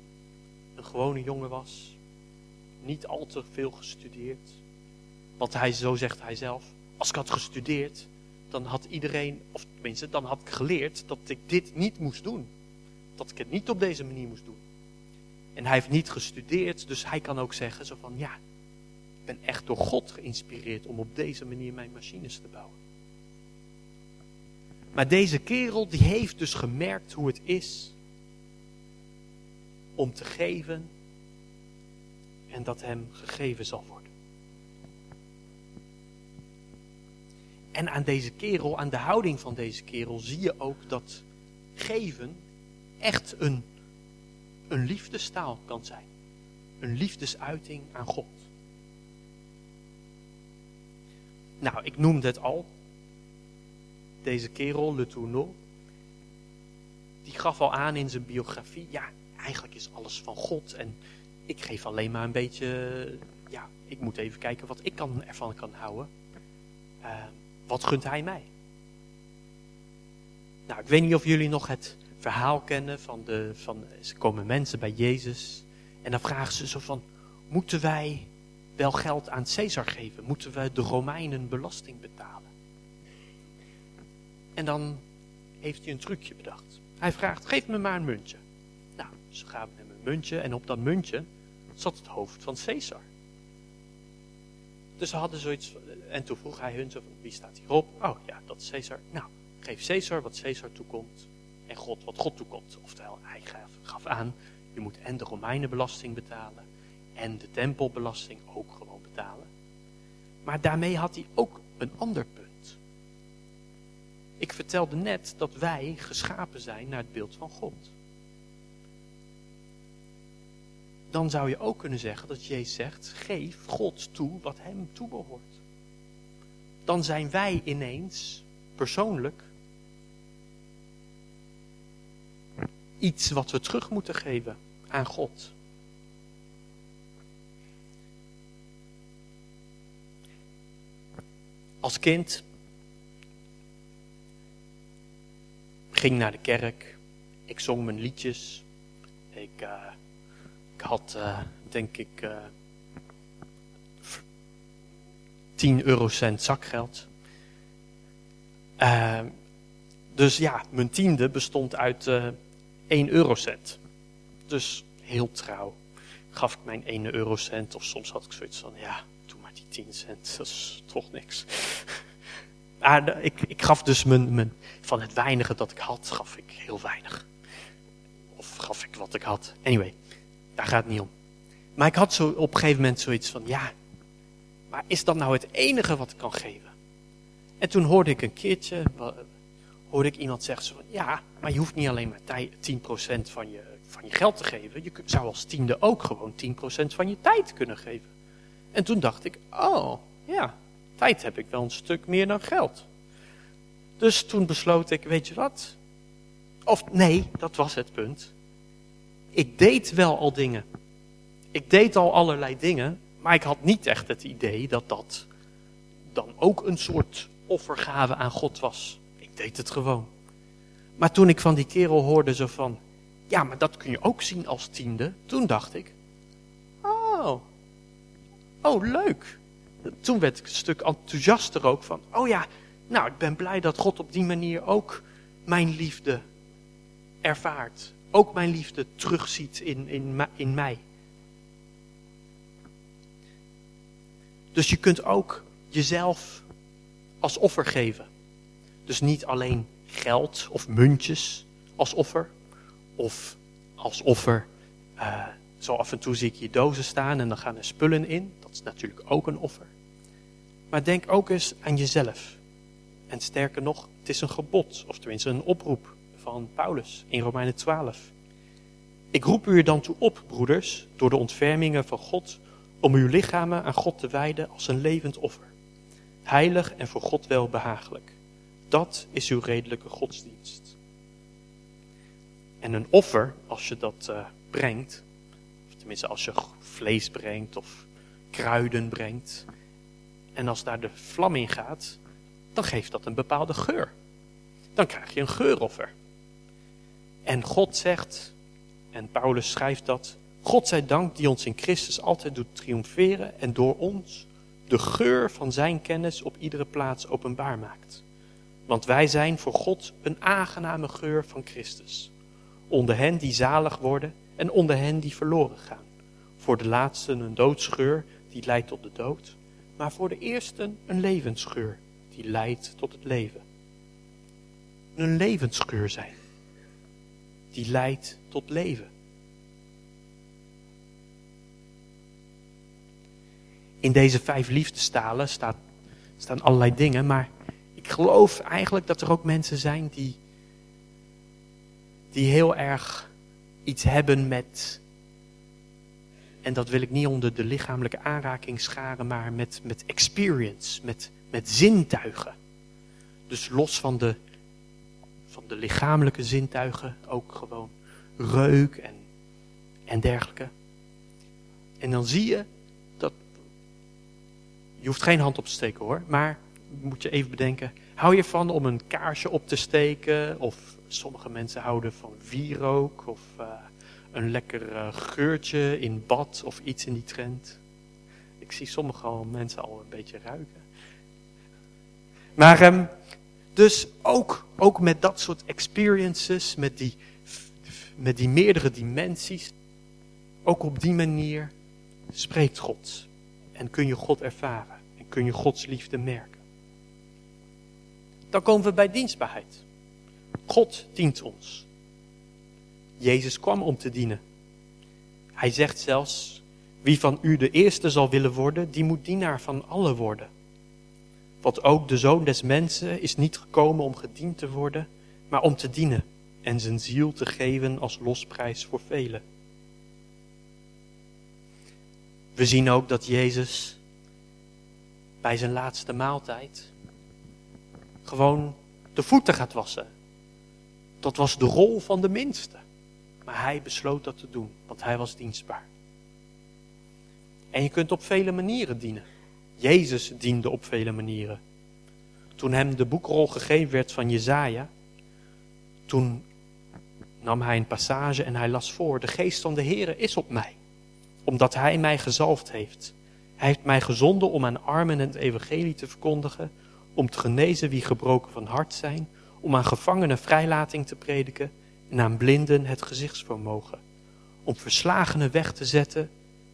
een 0.76 0.86
gewone 0.86 1.24
jongen 1.24 1.50
was. 1.50 1.96
Niet 2.84 3.08
al 3.08 3.26
te 3.26 3.44
veel 3.52 3.72
gestudeerd. 3.72 4.50
Want 5.38 5.54
hij, 5.54 5.72
zo 5.72 5.96
zegt 5.96 6.22
hij 6.22 6.36
zelf, 6.36 6.64
als 6.98 7.10
ik 7.10 7.16
had 7.16 7.30
gestudeerd, 7.30 8.08
dan 8.50 8.66
had 8.66 8.86
iedereen, 8.90 9.42
of 9.52 9.66
tenminste, 9.74 10.10
dan 10.10 10.26
had 10.26 10.42
ik 10.42 10.50
geleerd 10.50 11.04
dat 11.08 11.18
ik 11.26 11.38
dit 11.46 11.76
niet 11.76 12.00
moest 12.00 12.24
doen. 12.24 12.48
Dat 13.16 13.32
ik 13.32 13.38
het 13.38 13.52
niet 13.52 13.70
op 13.70 13.80
deze 13.80 14.04
manier 14.04 14.28
moest 14.28 14.46
doen. 14.46 14.58
En 15.54 15.66
hij 15.66 15.74
heeft 15.74 15.90
niet 15.90 16.10
gestudeerd, 16.10 16.88
dus 16.88 17.10
hij 17.10 17.20
kan 17.20 17.40
ook 17.40 17.54
zeggen 17.54 17.86
zo 17.86 17.96
van, 18.02 18.14
ja, 18.18 18.34
ik 19.20 19.26
ben 19.26 19.38
echt 19.46 19.66
door 19.66 19.78
God 19.78 20.12
geïnspireerd 20.12 20.86
om 20.86 21.00
op 21.00 21.16
deze 21.16 21.46
manier 21.46 21.74
mijn 21.74 21.92
machines 21.94 22.36
te 22.36 22.48
bouwen. 22.52 22.87
Maar 24.98 25.08
deze 25.08 25.38
kerel, 25.38 25.88
die 25.88 26.04
heeft 26.04 26.40
dus 26.40 26.54
gemerkt 26.54 27.14
hoe 27.14 27.28
het 27.28 27.42
is 27.44 27.94
om 29.96 30.14
te 30.14 30.24
geven 30.24 30.90
en 32.52 32.64
dat 32.64 32.82
hem 32.82 33.08
gegeven 33.12 33.66
zal 33.66 33.84
worden. 33.88 34.12
En 37.72 37.90
aan 37.90 38.04
deze 38.04 38.32
kerel, 38.32 38.78
aan 38.78 38.90
de 38.90 38.98
houding 38.98 39.40
van 39.40 39.54
deze 39.54 39.84
kerel, 39.84 40.20
zie 40.20 40.40
je 40.40 40.60
ook 40.60 40.90
dat 40.90 41.24
geven 41.76 42.36
echt 43.00 43.36
een, 43.38 43.64
een 44.68 44.86
liefdestaal 44.86 45.60
kan 45.66 45.86
zijn. 45.86 46.06
Een 46.80 46.96
liefdesuiting 46.96 47.84
aan 47.92 48.06
God. 48.06 48.26
Nou, 51.60 51.84
ik 51.84 51.98
noemde 51.98 52.28
het 52.28 52.40
al. 52.40 52.66
Deze 54.28 54.50
kerel, 54.50 54.96
Le 54.96 55.08
Tourneau, 55.08 55.48
die 57.24 57.34
gaf 57.34 57.62
al 57.62 57.74
aan 57.74 57.96
in 57.96 58.10
zijn 58.10 58.26
biografie, 58.26 58.88
ja, 58.90 59.04
eigenlijk 59.38 59.76
is 59.76 59.90
alles 59.94 60.22
van 60.22 60.36
God 60.36 60.74
en 60.74 60.96
ik 61.46 61.62
geef 61.62 61.86
alleen 61.86 62.12
maar 62.12 62.24
een 62.24 62.32
beetje, 62.32 63.18
ja, 63.50 63.70
ik 63.86 64.00
moet 64.00 64.18
even 64.18 64.40
kijken 64.40 64.68
wat 64.68 64.80
ik 64.82 64.96
kan, 64.96 65.24
ervan 65.24 65.54
kan 65.54 65.70
houden. 65.74 66.08
Uh, 67.02 67.24
wat 67.68 67.84
gunt 67.84 68.04
hij 68.04 68.24
mij? 68.24 68.42
Nou, 70.68 70.80
ik 70.80 70.88
weet 70.88 71.02
niet 71.02 71.16
of 71.16 71.26
jullie 71.26 71.50
nog 71.50 71.68
het 71.68 71.96
verhaal 72.20 72.60
kennen 72.60 73.00
van 73.00 73.22
de, 73.26 73.52
van, 73.54 73.84
ze 74.02 74.16
komen 74.16 74.46
mensen 74.46 74.80
bij 74.80 74.92
Jezus 74.92 75.64
en 76.02 76.12
dan 76.12 76.20
vragen 76.20 76.54
ze 76.54 76.68
zo 76.68 76.80
van, 76.80 77.02
moeten 77.48 77.82
wij 77.82 78.28
wel 78.76 78.92
geld 78.92 79.30
aan 79.30 79.46
Caesar 79.56 79.86
geven? 79.86 80.24
Moeten 80.24 80.52
we 80.52 80.70
de 80.74 80.82
Romeinen 80.82 81.50
belasting 81.50 82.00
betalen? 82.00 82.37
En 84.58 84.66
dan 84.66 85.00
heeft 85.60 85.84
hij 85.84 85.94
een 85.94 86.00
trucje 86.00 86.36
bedacht. 86.36 86.80
Hij 86.98 87.12
vraagt, 87.12 87.46
geef 87.46 87.68
me 87.68 87.78
maar 87.78 87.96
een 87.96 88.06
muntje. 88.06 88.38
Nou, 88.96 89.10
ze 89.30 89.46
gaven 89.46 89.74
hem 89.78 89.90
een 89.90 90.04
muntje 90.04 90.40
en 90.40 90.54
op 90.54 90.68
dat 90.68 90.78
muntje 90.78 91.24
zat 91.74 91.98
het 91.98 92.08
hoofd 92.08 92.44
van 92.44 92.56
Caesar. 92.66 93.02
Dus 94.98 95.10
ze 95.10 95.16
hadden 95.16 95.40
zoiets, 95.40 95.74
en 96.10 96.24
toen 96.24 96.38
vroeg 96.38 96.60
hij 96.60 96.74
hun 96.74 96.92
wie 97.22 97.32
staat 97.32 97.58
hierop? 97.60 97.88
Oh 98.04 98.18
ja, 98.26 98.42
dat 98.46 98.62
is 98.62 98.70
Caesar. 98.70 99.00
Nou, 99.12 99.26
geef 99.60 99.86
Caesar 99.86 100.22
wat 100.22 100.40
Caesar 100.42 100.72
toekomt 100.72 101.28
en 101.68 101.76
God 101.76 102.04
wat 102.04 102.18
God 102.18 102.38
toekomt. 102.38 102.78
Oftewel, 102.84 103.18
hij 103.22 103.42
gaf 103.82 104.06
aan, 104.06 104.34
je 104.74 104.80
moet 104.80 104.98
en 105.04 105.18
de 105.18 105.24
Romeinenbelasting 105.24 106.16
betalen 106.16 106.64
en 107.14 107.38
de 107.38 107.52
tempelbelasting 107.52 108.40
ook 108.54 108.72
gewoon 108.78 109.02
betalen. 109.02 109.48
Maar 110.44 110.62
daarmee 110.62 110.98
had 110.98 111.16
hij 111.16 111.26
ook 111.34 111.60
een 111.78 111.92
ander 111.98 112.26
punt. 112.26 112.47
Ik 114.38 114.54
vertelde 114.54 114.96
net 114.96 115.34
dat 115.38 115.56
wij 115.56 115.96
geschapen 115.98 116.62
zijn 116.62 116.90
naar 116.90 117.00
het 117.00 117.14
beeld 117.14 117.36
van 117.36 117.50
God. 117.50 117.92
dan 121.18 121.30
zou 121.30 121.50
je 121.50 121.60
ook 121.60 121.78
kunnen 121.78 122.00
zeggen 122.00 122.28
dat 122.28 122.46
Jezus 122.46 122.74
zegt, 122.74 123.08
geef 123.16 123.66
God 123.66 124.10
toe 124.12 124.40
wat 124.42 124.58
hem 124.62 124.90
toebehoort. 124.94 125.60
Dan 126.84 127.04
zijn 127.04 127.30
wij 127.30 127.62
ineens 127.64 128.44
persoonlijk 128.76 129.44
iets 133.00 133.32
wat 133.32 133.52
we 133.52 133.60
terug 133.60 133.90
moeten 133.90 134.16
geven 134.16 134.58
aan 134.88 135.06
God. 135.06 135.52
Als 141.80 142.00
kind 142.00 142.44
ging 146.00 146.18
naar 146.18 146.32
de 146.32 146.38
kerk, 146.42 146.98
ik 147.46 147.60
zong 147.60 147.86
mijn 147.86 148.00
liedjes, 148.00 148.64
ik, 149.30 149.62
uh, 149.62 149.70
ik 150.76 150.82
had 150.82 151.14
uh, 151.18 151.40
denk 151.70 151.98
ik 151.98 152.22
uh, 152.22 152.38
10 155.56 155.86
eurocent 155.86 156.42
zakgeld. 156.42 157.08
Dus 160.14 160.38
ja, 160.38 160.64
mijn 160.70 160.90
tiende 160.90 161.30
bestond 161.30 161.76
uit 161.76 162.06
uh, 162.06 162.28
1 162.88 163.10
eurocent. 163.10 163.80
Dus 164.48 164.84
heel 165.02 165.32
trouw 165.32 165.76
gaf 166.38 166.54
ik 166.54 166.60
mijn 166.64 166.86
1 166.86 167.14
eurocent. 167.14 167.76
Of 167.76 167.84
soms 167.84 168.12
had 168.12 168.26
ik 168.26 168.32
zoiets 168.32 168.58
van, 168.58 168.74
ja, 168.76 169.04
doe 169.26 169.40
maar 169.42 169.52
die 169.54 169.66
10 169.70 169.86
cent. 169.90 170.34
Dat 170.38 170.48
is 170.48 170.84
toch 170.86 171.12
niks. 171.12 171.46
Maar 172.80 173.24
ik, 173.24 173.42
ik 173.48 173.62
gaf 173.62 173.84
dus 173.84 174.04
mijn, 174.04 174.54
van 174.82 175.02
het 175.02 175.14
weinige 175.14 175.56
dat 175.56 175.72
ik 175.72 175.78
had, 175.78 176.10
gaf 176.12 176.38
ik 176.38 176.44
heel 176.48 176.82
weinig. 176.82 177.26
Of 178.36 178.56
gaf 178.58 178.84
ik 178.84 178.96
wat 178.96 179.14
ik 179.14 179.22
had. 179.22 179.54
Anyway, 179.64 179.94
daar 180.56 180.66
gaat 180.66 180.84
het 180.84 180.92
niet 180.92 181.02
om. 181.02 181.10
Maar 181.74 181.88
ik 181.88 181.96
had 181.96 182.14
zo 182.14 182.28
op 182.30 182.54
een 182.54 182.60
gegeven 182.60 182.82
moment 182.82 183.00
zoiets 183.00 183.30
van, 183.30 183.42
ja, 183.46 183.72
maar 184.70 184.84
is 184.88 185.04
dat 185.04 185.16
nou 185.16 185.34
het 185.34 185.48
enige 185.52 185.98
wat 185.98 186.12
ik 186.12 186.18
kan 186.18 186.34
geven? 186.34 186.70
En 187.58 187.70
toen 187.70 187.84
hoorde 187.84 188.10
ik 188.10 188.22
een 188.22 188.34
keertje, 188.34 188.84
hoorde 189.90 190.10
ik 190.10 190.18
iemand 190.18 190.44
zeggen 190.44 190.76
van, 190.76 190.84
ja, 190.90 191.22
maar 191.40 191.52
je 191.52 191.58
hoeft 191.58 191.76
niet 191.76 191.88
alleen 191.88 192.10
maar 192.10 192.42
10% 192.44 193.22
van 193.22 193.52
je, 193.52 193.62
van 193.88 194.06
je 194.06 194.12
geld 194.12 194.38
te 194.38 194.44
geven. 194.44 194.84
Je 194.84 194.92
zou 195.06 195.26
als 195.26 195.44
tiende 195.44 195.82
ook 195.82 196.04
gewoon 196.04 196.34
10% 196.34 196.86
van 196.88 197.10
je 197.10 197.18
tijd 197.22 197.54
kunnen 197.54 197.78
geven. 197.78 198.08
En 198.72 198.84
toen 198.84 199.00
dacht 199.00 199.26
ik, 199.26 199.38
oh, 199.52 200.00
ja, 200.26 200.56
tijd 200.98 201.24
heb 201.24 201.38
ik 201.38 201.46
wel 201.50 201.64
een 201.64 201.72
stuk 201.72 202.08
meer 202.08 202.28
dan 202.28 202.42
geld. 202.42 202.86
Dus 203.98 204.24
toen 204.24 204.46
besloot 204.46 204.90
ik, 204.90 205.04
weet 205.04 205.28
je 205.28 205.34
wat? 205.34 205.76
Of 206.64 206.92
nee, 206.92 207.30
dat 207.38 207.56
was 207.56 207.76
het 207.76 207.94
punt. 207.94 208.34
Ik 209.30 209.60
deed 209.60 209.92
wel 209.92 210.18
al 210.18 210.34
dingen. 210.34 210.64
Ik 211.52 211.70
deed 211.70 211.96
al 211.96 212.14
allerlei 212.14 212.58
dingen, 212.58 213.00
maar 213.22 213.34
ik 213.34 213.44
had 213.44 213.64
niet 213.64 213.86
echt 213.86 214.08
het 214.08 214.24
idee 214.24 214.68
dat 214.68 214.84
dat 214.90 215.26
dan 216.14 216.34
ook 216.36 216.66
een 216.66 216.78
soort 216.78 217.30
offergave 217.46 218.16
aan 218.16 218.32
God 218.32 218.60
was. 218.60 219.00
Ik 219.18 219.38
deed 219.38 219.58
het 219.58 219.72
gewoon. 219.72 220.08
Maar 220.96 221.12
toen 221.12 221.30
ik 221.30 221.40
van 221.40 221.56
die 221.56 221.66
kerel 221.66 222.02
hoorde 222.02 222.34
zo 222.34 222.48
van, 222.48 222.78
ja, 223.28 223.44
maar 223.44 223.58
dat 223.58 223.78
kun 223.78 223.92
je 223.92 224.04
ook 224.04 224.22
zien 224.22 224.48
als 224.48 224.68
tiende, 224.68 225.14
toen 225.26 225.46
dacht 225.46 225.76
ik, 225.76 225.92
oh, 226.82 227.42
oh 228.62 228.82
leuk. 228.82 229.38
Toen 230.00 230.20
werd 230.20 230.38
ik 230.38 230.44
een 230.44 230.52
stuk 230.52 230.82
enthousiaster 230.82 231.66
ook 231.66 231.84
van, 231.84 232.02
oh 232.14 232.28
ja, 232.28 232.46
nou, 232.88 233.08
ik 233.08 233.18
ben 233.18 233.36
blij 233.36 233.60
dat 233.60 233.78
God 233.78 234.00
op 234.00 234.12
die 234.12 234.24
manier 234.24 234.66
ook 234.66 235.02
mijn 235.46 235.70
liefde 235.70 236.20
ervaart. 237.22 237.94
Ook 238.12 238.34
mijn 238.34 238.50
liefde 238.50 238.86
terugziet 238.96 239.60
in, 239.60 239.88
in, 239.88 240.22
in 240.36 240.54
mij. 240.54 240.78
Dus 244.52 244.70
je 244.70 244.78
kunt 244.78 245.04
ook 245.04 245.44
jezelf 245.70 246.42
als 247.20 247.38
offer 247.38 247.66
geven. 247.66 248.06
Dus 248.86 249.02
niet 249.02 249.26
alleen 249.26 249.68
geld 249.86 250.48
of 250.52 250.68
muntjes 250.68 251.46
als 251.76 251.94
offer. 251.94 252.30
Of 252.96 253.36
als 253.76 254.02
offer, 254.02 254.48
uh, 254.96 255.28
zo 255.58 255.76
af 255.76 255.92
en 255.92 256.00
toe 256.00 256.16
zie 256.16 256.28
ik 256.28 256.36
je 256.36 256.50
dozen 256.50 256.84
staan 256.84 257.20
en 257.20 257.28
dan 257.28 257.38
gaan 257.38 257.58
er 257.58 257.66
spullen 257.66 258.08
in. 258.08 258.34
Dat 258.40 258.52
is 258.52 258.64
natuurlijk 258.64 259.02
ook 259.06 259.28
een 259.28 259.38
offer. 259.38 259.66
Maar 260.70 260.84
denk 260.84 261.12
ook 261.12 261.30
eens 261.30 261.54
aan 261.62 261.78
jezelf. 261.78 262.38
En 263.08 263.20
sterker 263.20 263.62
nog, 263.62 263.90
het 264.00 264.10
is 264.10 264.22
een 264.22 264.30
gebod, 264.30 264.86
of 264.88 265.00
tenminste 265.00 265.30
een 265.30 265.42
oproep 265.42 265.96
van 266.16 266.50
Paulus 266.56 267.06
in 267.08 267.22
Romeinen 267.22 267.56
12. 267.56 268.12
Ik 269.10 269.24
roep 269.24 269.48
u 269.48 269.58
er 269.58 269.64
dan 269.64 269.82
toe 269.82 269.96
op, 270.00 270.24
broeders, 270.28 270.88
door 270.96 271.10
de 271.10 271.16
ontfermingen 271.16 271.86
van 271.86 271.98
God, 271.98 272.40
om 272.80 272.94
uw 272.94 273.08
lichamen 273.08 273.64
aan 273.64 273.74
God 273.74 274.00
te 274.00 274.08
wijden 274.08 274.50
als 274.50 274.68
een 274.68 274.82
levend 274.82 275.18
offer. 275.18 275.46
Heilig 276.24 276.74
en 276.74 276.88
voor 276.88 277.02
God 277.02 277.28
wel 277.28 277.50
behagelijk. 277.50 278.12
Dat 278.68 279.08
is 279.12 279.30
uw 279.30 279.40
redelijke 279.40 279.90
godsdienst. 279.90 280.78
En 282.60 282.74
een 282.74 282.88
offer, 282.90 283.34
als 283.48 283.68
je 283.68 283.78
dat 283.78 284.08
uh, 284.10 284.26
brengt, 284.50 285.04
of 285.68 285.76
tenminste 285.76 286.08
als 286.08 286.26
je 286.26 286.34
vlees 286.60 287.10
brengt 287.10 287.58
of 287.58 287.86
kruiden 288.30 288.90
brengt, 288.90 289.46
en 290.38 290.48
als 290.48 290.64
daar 290.64 290.80
de 290.80 290.90
vlam 290.94 291.36
in 291.36 291.48
gaat, 291.48 291.98
dan 292.54 292.64
geeft 292.64 292.92
dat 292.92 293.06
een 293.06 293.14
bepaalde 293.14 293.54
geur. 293.54 293.92
Dan 294.74 294.86
krijg 294.86 295.14
je 295.14 295.20
een 295.20 295.28
geuroffer. 295.28 295.94
En 297.24 297.44
God 297.44 297.76
zegt, 297.76 298.34
en 298.92 299.12
Paulus 299.12 299.52
schrijft 299.52 299.86
dat, 299.86 300.18
God 300.42 300.68
zij 300.68 300.86
dank 300.86 301.16
die 301.16 301.30
ons 301.30 301.46
in 301.46 301.54
Christus 301.56 302.02
altijd 302.02 302.36
doet 302.36 302.56
triomferen 302.56 303.40
en 303.40 303.54
door 303.54 303.76
ons 303.78 304.28
de 304.68 304.80
geur 304.80 305.32
van 305.32 305.52
zijn 305.52 305.82
kennis 305.82 306.22
op 306.22 306.36
iedere 306.40 306.66
plaats 306.66 307.08
openbaar 307.08 307.60
maakt. 307.60 308.04
Want 308.66 308.86
wij 308.86 309.08
zijn 309.08 309.38
voor 309.38 309.54
God 309.54 309.94
een 310.02 310.16
aangename 310.20 310.88
geur 310.88 311.26
van 311.26 311.42
Christus. 311.46 312.12
Onder 312.68 312.98
hen 312.98 313.18
die 313.18 313.34
zalig 313.34 313.78
worden 313.78 314.14
en 314.36 314.52
onder 314.52 314.78
hen 314.78 315.00
die 315.00 315.16
verloren 315.16 315.58
gaan. 315.58 315.86
Voor 316.38 316.58
de 316.58 316.68
laatsten 316.68 317.20
een 317.20 317.36
doodsgeur 317.36 318.06
die 318.30 318.46
leidt 318.46 318.68
tot 318.68 318.84
de 318.84 318.92
dood, 318.94 319.36
maar 319.78 319.92
voor 319.92 320.10
de 320.10 320.20
eersten 320.20 320.78
een 320.86 321.00
levensgeur 321.00 321.78
die 322.16 322.24
leidt 322.24 322.74
tot 322.78 322.92
het 322.92 323.04
leven. 323.04 323.42
Een 324.96 325.18
levensgeur 325.18 325.90
zijn, 325.90 326.14
die 327.52 327.70
leidt 327.70 328.18
tot 328.30 328.50
leven. 328.50 328.90
In 333.80 333.92
deze 333.92 334.20
vijf 334.20 334.50
liefdestalen 334.50 335.30
staat, 335.30 335.56
staan 336.18 336.42
allerlei 336.42 336.74
dingen, 336.76 337.06
maar 337.06 337.30
ik 337.74 337.88
geloof 337.88 338.40
eigenlijk 338.40 338.88
dat 338.88 339.02
er 339.02 339.12
ook 339.12 339.24
mensen 339.24 339.58
zijn 339.58 339.88
die, 339.88 340.16
die 342.12 342.32
heel 342.32 342.56
erg 342.56 343.10
iets 343.64 343.84
hebben 343.84 344.28
met, 344.28 344.82
en 346.48 346.54
dat 346.54 346.70
wil 346.70 346.82
ik 346.82 346.90
niet 346.90 347.08
onder 347.08 347.34
de 347.34 347.44
lichamelijke 347.44 348.00
aanraking 348.00 348.62
scharen, 348.62 349.08
maar 349.08 349.34
met, 349.34 349.62
met 349.64 349.84
experience, 349.86 350.80
met, 350.84 351.12
met 351.30 351.50
zintuigen. 351.50 352.36
Dus 353.28 353.50
los 353.50 353.80
van 353.80 353.98
de, 353.98 354.16
van 355.28 355.44
de 355.48 355.56
lichamelijke 355.56 356.24
zintuigen, 356.24 356.96
ook 357.08 357.36
gewoon 357.36 357.70
reuk 358.18 358.76
en, 358.76 358.94
en 359.86 360.00
dergelijke. 360.00 360.48
En 361.80 361.92
dan 361.92 362.06
zie 362.06 362.26
je 362.26 362.44
dat, 362.98 363.14
je 364.80 364.88
hoeft 364.88 365.02
geen 365.02 365.20
hand 365.20 365.38
op 365.38 365.46
te 365.46 365.52
steken 365.52 365.86
hoor, 365.86 366.02
maar 366.08 366.38
moet 366.82 367.04
je 367.04 367.10
even 367.10 367.30
bedenken, 367.30 367.72
hou 367.94 368.16
je 368.16 368.24
van 368.24 368.50
om 368.50 368.66
een 368.66 368.88
kaarsje 368.88 369.30
op 369.30 369.48
te 369.48 369.56
steken? 369.56 370.40
Of 370.40 370.76
sommige 370.88 371.30
mensen 371.30 371.62
houden 371.62 371.94
van 371.94 372.14
wierook 372.30 373.08
of 373.08 373.20
uh, 373.40 373.46
een 374.12 374.32
lekker 374.32 374.72
uh, 374.72 374.88
geurtje 374.94 375.80
in 375.80 376.04
bad 376.08 376.42
of 376.46 376.62
iets 376.64 376.86
in 376.86 376.94
die 376.94 377.04
trend. 377.04 377.60
Ik 378.40 378.52
zie 378.52 378.68
sommige 378.68 379.26
mensen 379.32 379.62
al 379.62 379.80
een 379.80 379.90
beetje 379.90 380.20
ruiken. 380.24 380.62
Maar 382.34 382.62
um, 382.62 382.88
dus 383.54 383.88
ook, 384.02 384.46
ook 384.58 384.80
met 384.80 385.02
dat 385.02 385.20
soort 385.20 385.44
experiences, 385.46 386.56
met 386.56 386.78
die, 386.78 386.96
met 387.96 388.18
die 388.18 388.30
meerdere 388.30 388.72
dimensies, 388.72 389.52
ook 390.44 390.64
op 390.64 390.80
die 390.80 390.94
manier 390.94 391.52
spreekt 392.12 392.58
God. 392.58 393.08
En 393.52 393.70
kun 393.70 393.88
je 393.88 393.96
God 393.96 394.22
ervaren. 394.22 394.76
En 394.98 395.06
kun 395.10 395.26
je 395.26 395.32
Gods 395.32 395.66
liefde 395.66 395.98
merken. 395.98 396.42
Dan 398.30 398.42
komen 398.42 398.66
we 398.66 398.74
bij 398.74 398.92
dienstbaarheid. 398.92 399.64
God 400.46 400.86
dient 400.94 401.22
ons. 401.22 401.67
Jezus 402.98 403.40
kwam 403.40 403.62
om 403.62 403.78
te 403.78 403.90
dienen. 403.90 404.20
Hij 405.34 405.52
zegt 405.52 405.80
zelfs, 405.80 406.42
wie 406.82 407.00
van 407.00 407.20
u 407.22 407.38
de 407.38 407.50
eerste 407.50 407.90
zal 407.90 408.10
willen 408.10 408.32
worden, 408.32 408.72
die 408.72 408.84
moet 408.84 409.06
dienaar 409.06 409.42
van 409.42 409.68
allen 409.68 409.96
worden. 409.96 410.30
Want 411.42 411.64
ook 411.64 411.88
de 411.88 411.98
zoon 411.98 412.24
des 412.24 412.42
mensen 412.42 413.02
is 413.02 413.16
niet 413.16 413.38
gekomen 413.38 413.86
om 413.86 413.96
gediend 413.96 414.38
te 414.38 414.50
worden, 414.50 414.88
maar 415.30 415.42
om 415.42 415.56
te 415.56 415.70
dienen 415.70 416.04
en 416.42 416.60
zijn 416.60 416.80
ziel 416.80 417.14
te 417.14 417.26
geven 417.26 417.80
als 417.80 418.00
losprijs 418.02 418.66
voor 418.66 418.80
velen. 418.88 419.22
We 422.34 422.46
zien 422.46 422.70
ook 422.70 422.90
dat 422.90 423.06
Jezus 423.06 423.78
bij 425.22 425.38
zijn 425.38 425.52
laatste 425.52 425.94
maaltijd 425.94 426.72
gewoon 428.04 428.56
de 428.94 429.04
voeten 429.04 429.34
gaat 429.34 429.54
wassen. 429.54 429.88
Dat 431.00 431.16
was 431.16 431.38
de 431.38 431.46
rol 431.46 431.80
van 431.80 432.02
de 432.02 432.10
minste. 432.10 432.58
Maar 433.28 433.44
hij 433.44 433.62
besloot 433.62 434.04
dat 434.04 434.18
te 434.18 434.30
doen, 434.30 434.50
want 434.66 434.84
hij 434.84 434.98
was 434.98 435.16
dienstbaar. 435.16 435.64
En 437.50 437.64
je 437.64 437.70
kunt 437.70 437.92
op 437.92 438.04
vele 438.04 438.32
manieren 438.32 438.80
dienen. 438.80 439.04
Jezus 439.56 440.12
diende 440.18 440.50
op 440.50 440.66
vele 440.66 440.92
manieren. 440.92 441.40
Toen 442.36 442.54
hem 442.54 442.76
de 442.76 442.86
boekrol 442.86 443.28
gegeven 443.28 443.72
werd 443.72 443.92
van 443.92 444.10
Jezaja, 444.10 444.70
toen 445.86 446.24
nam 447.22 447.42
hij 447.42 447.58
een 447.58 447.68
passage 447.68 448.24
en 448.24 448.36
hij 448.36 448.50
las 448.50 448.74
voor. 448.74 449.00
De 449.00 449.08
geest 449.08 449.42
van 449.42 449.54
de 449.54 449.64
Heere 449.64 449.98
is 449.98 450.18
op 450.18 450.30
mij, 450.30 450.56
omdat 451.24 451.54
hij 451.54 451.78
mij 451.78 451.98
gezalfd 451.98 452.52
heeft. 452.52 452.94
Hij 453.36 453.48
heeft 453.48 453.64
mij 453.64 453.82
gezonden 453.82 454.32
om 454.32 454.46
aan 454.46 454.66
armen 454.66 455.00
het 455.00 455.16
evangelie 455.16 455.76
te 455.76 455.88
verkondigen, 455.88 456.52
om 456.94 457.10
te 457.10 457.20
genezen 457.20 457.70
wie 457.70 457.82
gebroken 457.82 458.32
van 458.32 458.46
hart 458.46 458.74
zijn, 458.74 459.10
om 459.40 459.56
aan 459.56 459.66
gevangenen 459.66 460.18
vrijlating 460.18 460.88
te 460.88 460.96
prediken 460.96 461.52
en 461.90 462.18
blinden 462.18 462.66
het 462.66 462.82
gezichtsvermogen, 462.82 463.80
om 464.44 464.56
verslagenen 464.56 465.32
weg 465.32 465.54
te 465.54 465.66
zetten, 465.66 466.10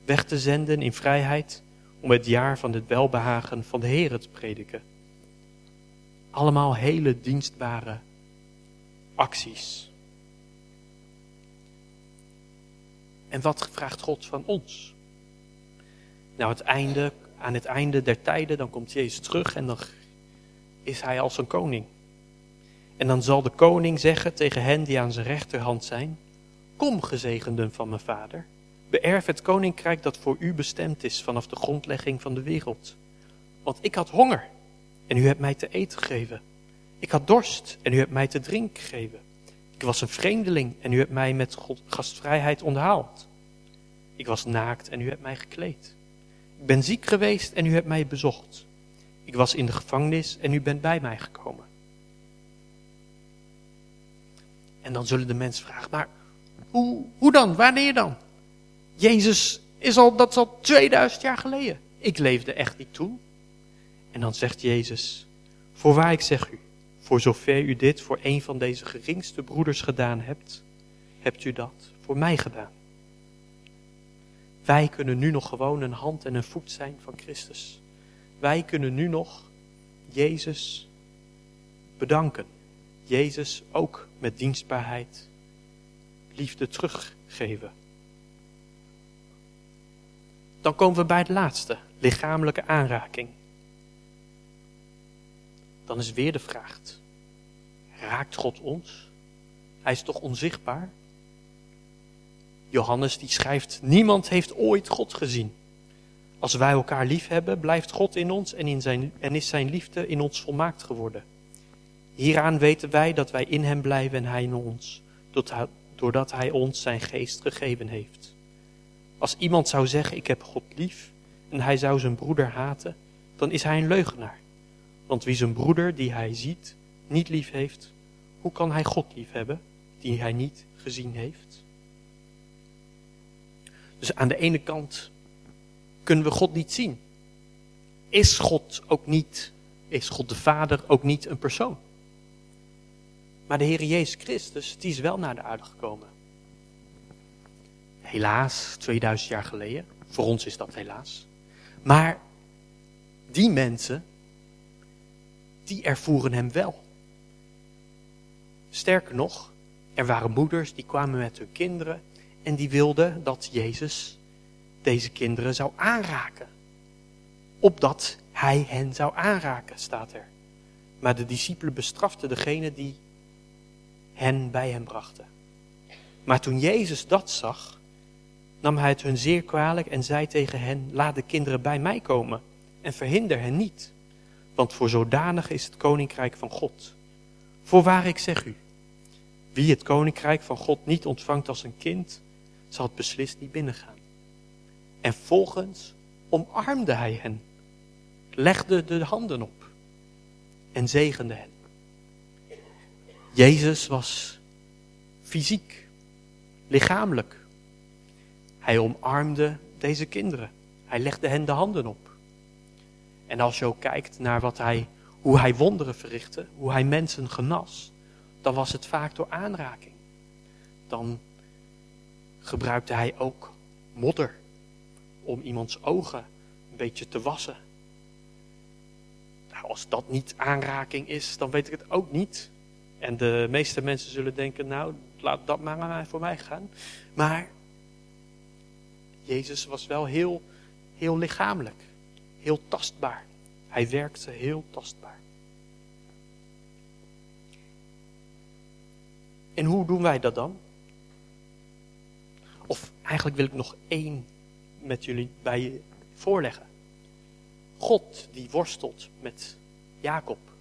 weg 0.06 0.24
te 0.24 0.40
zenden 0.40 0.82
in 0.82 0.94
vrijheid, 0.94 1.64
om 2.00 2.12
het 2.12 2.26
jaar 2.26 2.60
van 2.60 2.74
het 2.74 2.88
welbehagen 2.88 3.64
van 3.64 3.80
de 3.80 3.88
Heere 3.88 4.18
te 4.18 4.30
prediken. 4.30 4.82
Allemaal 6.32 6.76
hele 6.76 7.22
dienstbare 7.22 7.98
acties. 9.16 9.92
En 13.30 13.42
wat 13.42 13.70
vraagt 13.72 14.02
God 14.02 14.26
van 14.26 14.44
ons? 14.46 14.94
Nou, 16.36 16.52
het 16.52 16.62
einde, 16.62 17.12
aan 17.38 17.54
het 17.54 17.66
einde 17.66 18.02
der 18.02 18.22
tijden, 18.22 18.58
dan 18.58 18.70
komt 18.70 18.92
Jezus 18.92 19.20
terug 19.20 19.56
en 19.56 19.66
dan 19.68 19.78
is 20.84 21.02
hij 21.02 21.20
als 21.20 21.38
een 21.38 21.48
koning. 21.48 21.86
En 22.98 23.08
dan 23.08 23.24
zal 23.24 23.42
de 23.42 23.50
koning 23.50 24.00
zeggen 24.00 24.34
tegen 24.34 24.64
hen 24.64 24.84
die 24.84 25.00
aan 25.00 25.12
zijn 25.12 25.26
rechterhand 25.26 25.86
zijn, 25.86 26.18
Kom, 26.76 27.02
gezegenden 27.02 27.72
van 27.72 27.90
mijn 27.90 28.02
vader, 28.02 28.46
beërf 28.90 29.26
het 29.26 29.42
koninkrijk 29.42 30.04
dat 30.04 30.18
voor 30.18 30.36
u 30.40 30.54
bestemd 30.54 31.04
is 31.04 31.24
vanaf 31.24 31.48
de 31.48 31.56
grondlegging 31.56 32.22
van 32.22 32.34
de 32.34 32.42
wereld. 32.42 32.96
Want 33.64 33.78
ik 33.82 33.96
had 33.96 34.10
honger 34.10 34.44
en 35.08 35.18
u 35.18 35.28
hebt 35.28 35.40
mij 35.40 35.54
te 35.54 35.68
eten 35.68 35.98
gegeven. 36.00 36.42
Ik 37.00 37.12
had 37.12 37.28
dorst 37.28 37.78
en 37.82 37.94
u 37.94 37.98
hebt 37.98 38.12
mij 38.12 38.28
te 38.28 38.40
drinken 38.40 38.84
gegeven. 38.84 39.20
Ik 39.76 39.84
was 39.84 40.02
een 40.02 40.08
vreemdeling 40.08 40.74
en 40.82 40.92
u 40.92 40.98
hebt 40.98 41.12
mij 41.12 41.34
met 41.34 41.58
gastvrijheid 41.86 42.62
onderhaald. 42.62 43.28
Ik 44.16 44.28
was 44.28 44.46
naakt 44.46 44.90
en 44.90 45.02
u 45.02 45.10
hebt 45.10 45.22
mij 45.22 45.36
gekleed. 45.36 45.96
Ik 46.60 46.66
ben 46.66 46.84
ziek 46.84 47.06
geweest 47.06 47.54
en 47.54 47.66
u 47.66 47.74
hebt 47.74 47.88
mij 47.88 48.08
bezocht. 48.08 48.66
Ik 49.24 49.36
was 49.36 49.56
in 49.56 49.66
de 49.66 49.72
gevangenis 49.72 50.38
en 50.42 50.54
u 50.54 50.62
bent 50.62 50.82
bij 50.82 51.00
mij 51.00 51.18
gekomen. 51.18 51.66
En 54.84 54.94
dan 54.94 55.08
zullen 55.08 55.28
de 55.28 55.34
mensen 55.34 55.66
vragen, 55.66 55.88
maar 55.92 56.08
hoe, 56.70 57.06
hoe 57.18 57.32
dan? 57.32 57.56
Wanneer 57.56 57.94
dan? 57.94 58.16
Jezus 58.96 59.62
is 59.78 59.98
al, 59.98 60.16
dat 60.16 60.30
is 60.30 60.38
al 60.38 60.58
2000 60.62 61.22
jaar 61.22 61.38
geleden. 61.38 61.80
Ik 61.98 62.18
leefde 62.18 62.54
echt 62.54 62.78
niet 62.78 62.94
toen. 62.94 63.20
En 64.12 64.20
dan 64.20 64.34
zegt 64.34 64.62
Jezus, 64.62 65.28
voorwaar 65.74 66.12
ik 66.12 66.22
zeg 66.22 66.52
u, 66.52 66.60
voor 67.00 67.22
zover 67.22 67.62
u 67.62 67.76
dit 67.76 68.02
voor 68.02 68.20
een 68.24 68.42
van 68.42 68.58
deze 68.58 68.86
geringste 68.86 69.44
broeders 69.44 69.82
gedaan 69.82 70.20
hebt, 70.22 70.64
hebt 71.20 71.44
u 71.44 71.54
dat 71.54 71.92
voor 72.06 72.18
mij 72.18 72.38
gedaan. 72.38 72.72
Wij 74.66 74.88
kunnen 74.88 75.18
nu 75.18 75.32
nog 75.32 75.50
gewoon 75.50 75.82
een 75.82 75.94
hand 75.94 76.26
en 76.26 76.36
een 76.36 76.44
voet 76.44 76.72
zijn 76.72 76.96
van 77.04 77.14
Christus. 77.18 77.82
Wij 78.40 78.64
kunnen 78.64 78.94
nu 78.94 79.08
nog 79.08 79.44
Jezus 80.10 80.88
bedanken. 81.98 82.46
Jezus 83.04 83.64
ook 83.72 84.08
met 84.20 84.38
dienstbaarheid 84.38 85.28
liefde 86.36 86.68
teruggeven. 86.68 87.72
Dan 90.62 90.76
komen 90.76 90.98
we 90.98 91.06
bij 91.06 91.18
het 91.18 91.30
laatste, 91.30 91.78
lichamelijke 92.00 92.68
aanraking. 92.68 93.30
Dan 95.86 96.00
is 96.00 96.14
weer 96.14 96.32
de 96.32 96.40
vraag, 96.40 96.80
raakt 98.00 98.36
God 98.36 98.60
ons? 98.60 99.10
Hij 99.82 99.92
is 99.92 100.02
toch 100.02 100.20
onzichtbaar? 100.20 100.90
Johannes 102.70 103.18
die 103.18 103.30
schrijft, 103.30 103.80
niemand 103.82 104.30
heeft 104.30 104.56
ooit 104.56 104.88
God 104.88 105.14
gezien. 105.14 105.54
Als 106.40 106.54
wij 106.54 106.72
elkaar 106.72 107.06
lief 107.06 107.28
hebben, 107.28 107.60
blijft 107.60 107.92
God 107.92 108.16
in 108.16 108.32
ons 108.32 108.54
en, 108.54 108.68
in 108.68 108.82
zijn, 108.82 109.12
en 109.20 109.36
is 109.36 109.48
zijn 109.48 109.70
liefde 109.70 110.08
in 110.08 110.22
ons 110.22 110.42
volmaakt 110.42 110.84
geworden. 110.84 111.24
Hieraan 112.16 112.58
weten 112.58 112.90
wij 112.90 113.14
dat 113.14 113.32
wij 113.32 113.46
in 113.46 113.64
hem 113.64 113.82
blijven 113.82 114.18
en 114.18 114.26
hij 114.26 114.44
in 114.44 114.54
ons, 114.54 115.02
doordat 115.96 116.32
hij 116.32 116.52
ons 116.52 116.82
zijn 116.82 117.02
geest 117.02 117.42
gegeven 117.42 117.88
heeft. 117.88 118.36
Als 119.18 119.36
iemand 119.38 119.68
zou 119.68 119.88
zeggen, 119.88 120.18
ik 120.18 120.28
heb 120.28 120.44
God 120.44 120.64
lief, 120.76 121.12
en 121.50 121.62
hij 121.62 121.78
zou 121.78 122.00
zijn 122.00 122.16
broeder 122.16 122.48
haten, 122.50 122.96
dan 123.36 123.52
is 123.52 123.64
hij 123.64 123.78
een 123.78 123.88
leugenaar. 123.88 124.40
Want 125.06 125.24
wie 125.24 125.36
zijn 125.36 125.54
broeder, 125.54 125.96
die 125.96 126.12
hij 126.12 126.34
ziet, 126.34 126.76
niet 127.08 127.30
lief 127.30 127.52
heeft, 127.52 127.92
hoe 128.42 128.52
kan 128.52 128.72
hij 128.72 128.84
God 128.84 129.06
lief 129.16 129.32
hebben, 129.32 129.62
die 130.00 130.22
hij 130.22 130.34
niet 130.34 130.66
gezien 130.76 131.12
heeft? 131.16 131.64
Dus 134.00 134.16
aan 134.16 134.28
de 134.28 134.38
ene 134.38 134.58
kant 134.58 135.12
kunnen 136.04 136.26
we 136.26 136.32
God 136.32 136.54
niet 136.54 136.72
zien. 136.72 137.00
Is 138.10 138.40
God 138.40 138.82
ook 138.88 139.06
niet, 139.06 139.52
is 139.88 140.10
God 140.10 140.30
de 140.30 140.36
Vader 140.36 140.84
ook 140.88 141.04
niet 141.04 141.26
een 141.26 141.38
persoon? 141.38 141.78
Maar 143.48 143.58
de 143.58 143.64
Heer 143.64 143.84
Jezus 143.84 144.16
Christus, 144.24 144.78
die 144.78 144.92
is 144.92 145.00
wel 145.00 145.20
naar 145.20 145.36
de 145.36 145.42
aarde 145.42 145.64
gekomen. 145.64 146.08
Helaas, 148.02 148.76
2000 148.80 149.30
jaar 149.30 149.44
geleden. 149.44 149.86
Voor 150.08 150.26
ons 150.26 150.46
is 150.46 150.58
dat 150.58 150.76
helaas. 150.76 151.28
Maar 151.82 152.20
die 153.32 153.50
mensen, 153.50 154.04
die 155.64 155.84
ervoeren 155.84 156.34
hem 156.34 156.52
wel. 156.52 156.82
Sterker 158.70 159.16
nog, 159.16 159.52
er 159.94 160.06
waren 160.06 160.32
moeders 160.32 160.74
die 160.74 160.86
kwamen 160.86 161.20
met 161.20 161.38
hun 161.38 161.52
kinderen 161.52 162.02
en 162.44 162.56
die 162.56 162.70
wilden 162.70 163.24
dat 163.24 163.50
Jezus 163.52 164.18
deze 164.82 165.10
kinderen 165.10 165.56
zou 165.56 165.72
aanraken. 165.76 166.48
Opdat 167.60 168.18
hij 168.32 168.66
hen 168.68 168.94
zou 168.94 169.12
aanraken, 169.16 169.80
staat 169.80 170.14
er. 170.14 170.28
Maar 171.00 171.16
de 171.16 171.26
discipelen 171.26 171.74
bestraften 171.74 172.30
degene 172.30 172.74
die 172.74 172.96
hen 174.14 174.52
bij 174.52 174.70
hem 174.70 174.84
brachten. 174.84 175.26
Maar 176.24 176.40
toen 176.40 176.60
Jezus 176.60 177.08
dat 177.08 177.32
zag, 177.32 177.80
nam 178.60 178.78
hij 178.78 178.90
het 178.90 179.02
hun 179.02 179.18
zeer 179.18 179.42
kwalijk 179.42 179.88
en 179.88 180.04
zei 180.04 180.28
tegen 180.28 180.60
hen, 180.60 180.90
laat 180.92 181.16
de 181.16 181.22
kinderen 181.22 181.62
bij 181.62 181.80
mij 181.80 182.00
komen 182.00 182.42
en 182.82 182.94
verhinder 182.94 183.40
hen 183.40 183.58
niet. 183.58 183.92
Want 184.56 184.74
voor 184.74 184.90
zodanig 184.90 185.50
is 185.50 185.66
het 185.66 185.78
koninkrijk 185.78 186.38
van 186.38 186.50
God. 186.50 186.94
Voorwaar 187.64 188.06
ik 188.06 188.18
zeg 188.18 188.46
u, 188.46 188.56
wie 189.54 189.70
het 189.70 189.84
koninkrijk 189.84 190.42
van 190.42 190.58
God 190.58 190.86
niet 190.86 191.06
ontvangt 191.06 191.48
als 191.48 191.64
een 191.64 191.78
kind, 191.78 192.22
zal 192.70 192.86
het 192.86 192.96
beslist 192.96 193.38
niet 193.40 193.52
binnengaan. 193.52 193.96
En 195.02 195.14
volgens 195.14 195.94
omarmde 196.30 196.94
hij 196.94 197.20
hen, 197.22 197.42
legde 198.32 198.86
de 198.86 199.04
handen 199.04 199.42
op 199.42 199.70
en 200.72 200.90
zegende 200.90 201.34
hen. 201.34 201.53
Jezus 203.36 203.88
was 203.88 204.40
fysiek, 205.24 205.88
lichamelijk. 206.68 207.38
Hij 208.60 208.78
omarmde 208.78 209.58
deze 209.78 210.06
kinderen. 210.06 210.52
Hij 210.86 211.00
legde 211.00 211.28
hen 211.28 211.46
de 211.46 211.52
handen 211.52 211.86
op. 211.86 212.10
En 213.28 213.40
als 213.40 213.60
je 213.60 213.66
ook 213.66 213.80
kijkt 213.80 214.20
naar 214.20 214.40
wat 214.40 214.58
hij, 214.58 214.88
hoe 215.22 215.40
hij 215.40 215.56
wonderen 215.56 215.96
verrichtte, 215.96 216.46
hoe 216.58 216.72
hij 216.72 216.84
mensen 216.84 217.30
genas, 217.30 217.92
dan 218.42 218.54
was 218.54 218.72
het 218.72 218.86
vaak 218.86 219.16
door 219.16 219.28
aanraking. 219.30 219.94
Dan 220.88 221.20
gebruikte 222.40 222.94
hij 222.94 223.14
ook 223.18 223.52
modder 223.94 224.36
om 225.24 225.42
iemands 225.42 225.84
ogen 225.84 226.26
een 226.72 226.78
beetje 226.78 227.08
te 227.08 227.22
wassen. 227.22 227.58
Nou, 229.52 229.66
als 229.66 229.86
dat 229.90 230.10
niet 230.10 230.34
aanraking 230.38 231.10
is, 231.10 231.38
dan 231.38 231.52
weet 231.52 231.66
ik 231.68 231.80
het 231.80 231.92
ook 231.92 232.12
niet. 232.12 232.52
En 233.04 233.18
de 233.18 233.48
meeste 233.50 233.82
mensen 233.82 234.12
zullen 234.12 234.36
denken, 234.36 234.68
nou, 234.68 234.94
laat 235.20 235.40
dat 235.46 235.60
maar 235.60 236.08
voor 236.08 236.20
mij 236.20 236.38
gaan. 236.38 236.70
Maar 237.14 237.50
Jezus 239.22 239.66
was 239.66 239.88
wel 239.88 240.06
heel, 240.06 240.42
heel 240.98 241.18
lichamelijk, 241.18 241.84
heel 242.42 242.60
tastbaar. 242.68 243.26
Hij 243.68 243.90
werkte 243.90 244.32
heel 244.32 244.64
tastbaar. 244.70 245.20
En 249.54 249.66
hoe 249.66 249.86
doen 249.86 250.02
wij 250.02 250.20
dat 250.20 250.36
dan? 250.36 250.58
Of 252.66 252.92
eigenlijk 253.02 253.36
wil 253.36 253.46
ik 253.46 253.54
nog 253.54 253.76
één 253.88 254.26
met 254.82 255.06
jullie 255.06 255.30
bij 255.42 255.62
je 255.62 255.82
voorleggen. 256.16 256.66
God 257.78 258.28
die 258.32 258.50
worstelt 258.52 259.10
met 259.22 259.58
Jacob. 260.02 260.53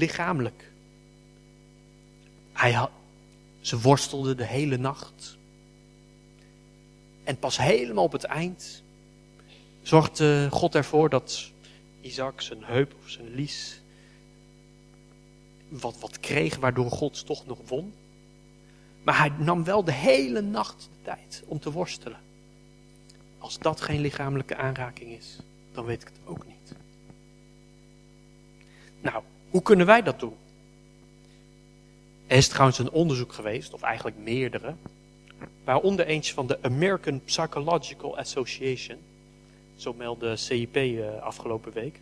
Lichamelijk. 0.00 0.70
Hij 2.52 2.72
had, 2.72 2.90
Ze 3.60 3.80
worstelden 3.80 4.36
de 4.36 4.44
hele 4.44 4.76
nacht. 4.76 5.36
En 7.24 7.38
pas 7.38 7.56
helemaal 7.56 8.04
op 8.04 8.12
het 8.12 8.24
eind 8.24 8.82
zorgde 9.82 10.48
God 10.50 10.74
ervoor 10.74 11.08
dat 11.08 11.50
Isaac 12.00 12.40
zijn 12.40 12.64
heup 12.64 12.94
of 13.02 13.08
zijn 13.08 13.34
lies 13.34 13.80
wat, 15.68 15.98
wat 15.98 16.20
kreeg, 16.20 16.56
waardoor 16.56 16.90
God 16.90 17.26
toch 17.26 17.46
nog 17.46 17.58
won. 17.66 17.92
Maar 19.02 19.18
hij 19.18 19.32
nam 19.38 19.64
wel 19.64 19.84
de 19.84 19.92
hele 19.92 20.40
nacht 20.40 20.88
de 20.92 21.02
tijd 21.02 21.42
om 21.46 21.60
te 21.60 21.72
worstelen. 21.72 22.20
Als 23.38 23.58
dat 23.58 23.80
geen 23.80 24.00
lichamelijke 24.00 24.56
aanraking 24.56 25.10
is, 25.10 25.38
dan 25.72 25.84
weet 25.84 26.02
ik 26.02 26.08
het 26.08 26.20
ook 26.24 26.46
niet. 26.46 26.74
Nou, 29.00 29.22
hoe 29.50 29.62
kunnen 29.62 29.86
wij 29.86 30.02
dat 30.02 30.20
doen? 30.20 30.34
Er 32.26 32.36
is 32.36 32.48
trouwens 32.48 32.78
een 32.78 32.90
onderzoek 32.90 33.32
geweest, 33.32 33.72
of 33.72 33.82
eigenlijk 33.82 34.16
meerdere, 34.16 34.74
waaronder 35.64 36.06
eentje 36.06 36.34
van 36.34 36.46
de 36.46 36.58
American 36.62 37.20
Psychological 37.24 38.18
Association, 38.18 38.96
zo 39.76 39.92
meldde 39.92 40.36
CIP 40.36 40.76
eh, 40.76 41.22
afgelopen 41.22 41.72
week. 41.72 42.00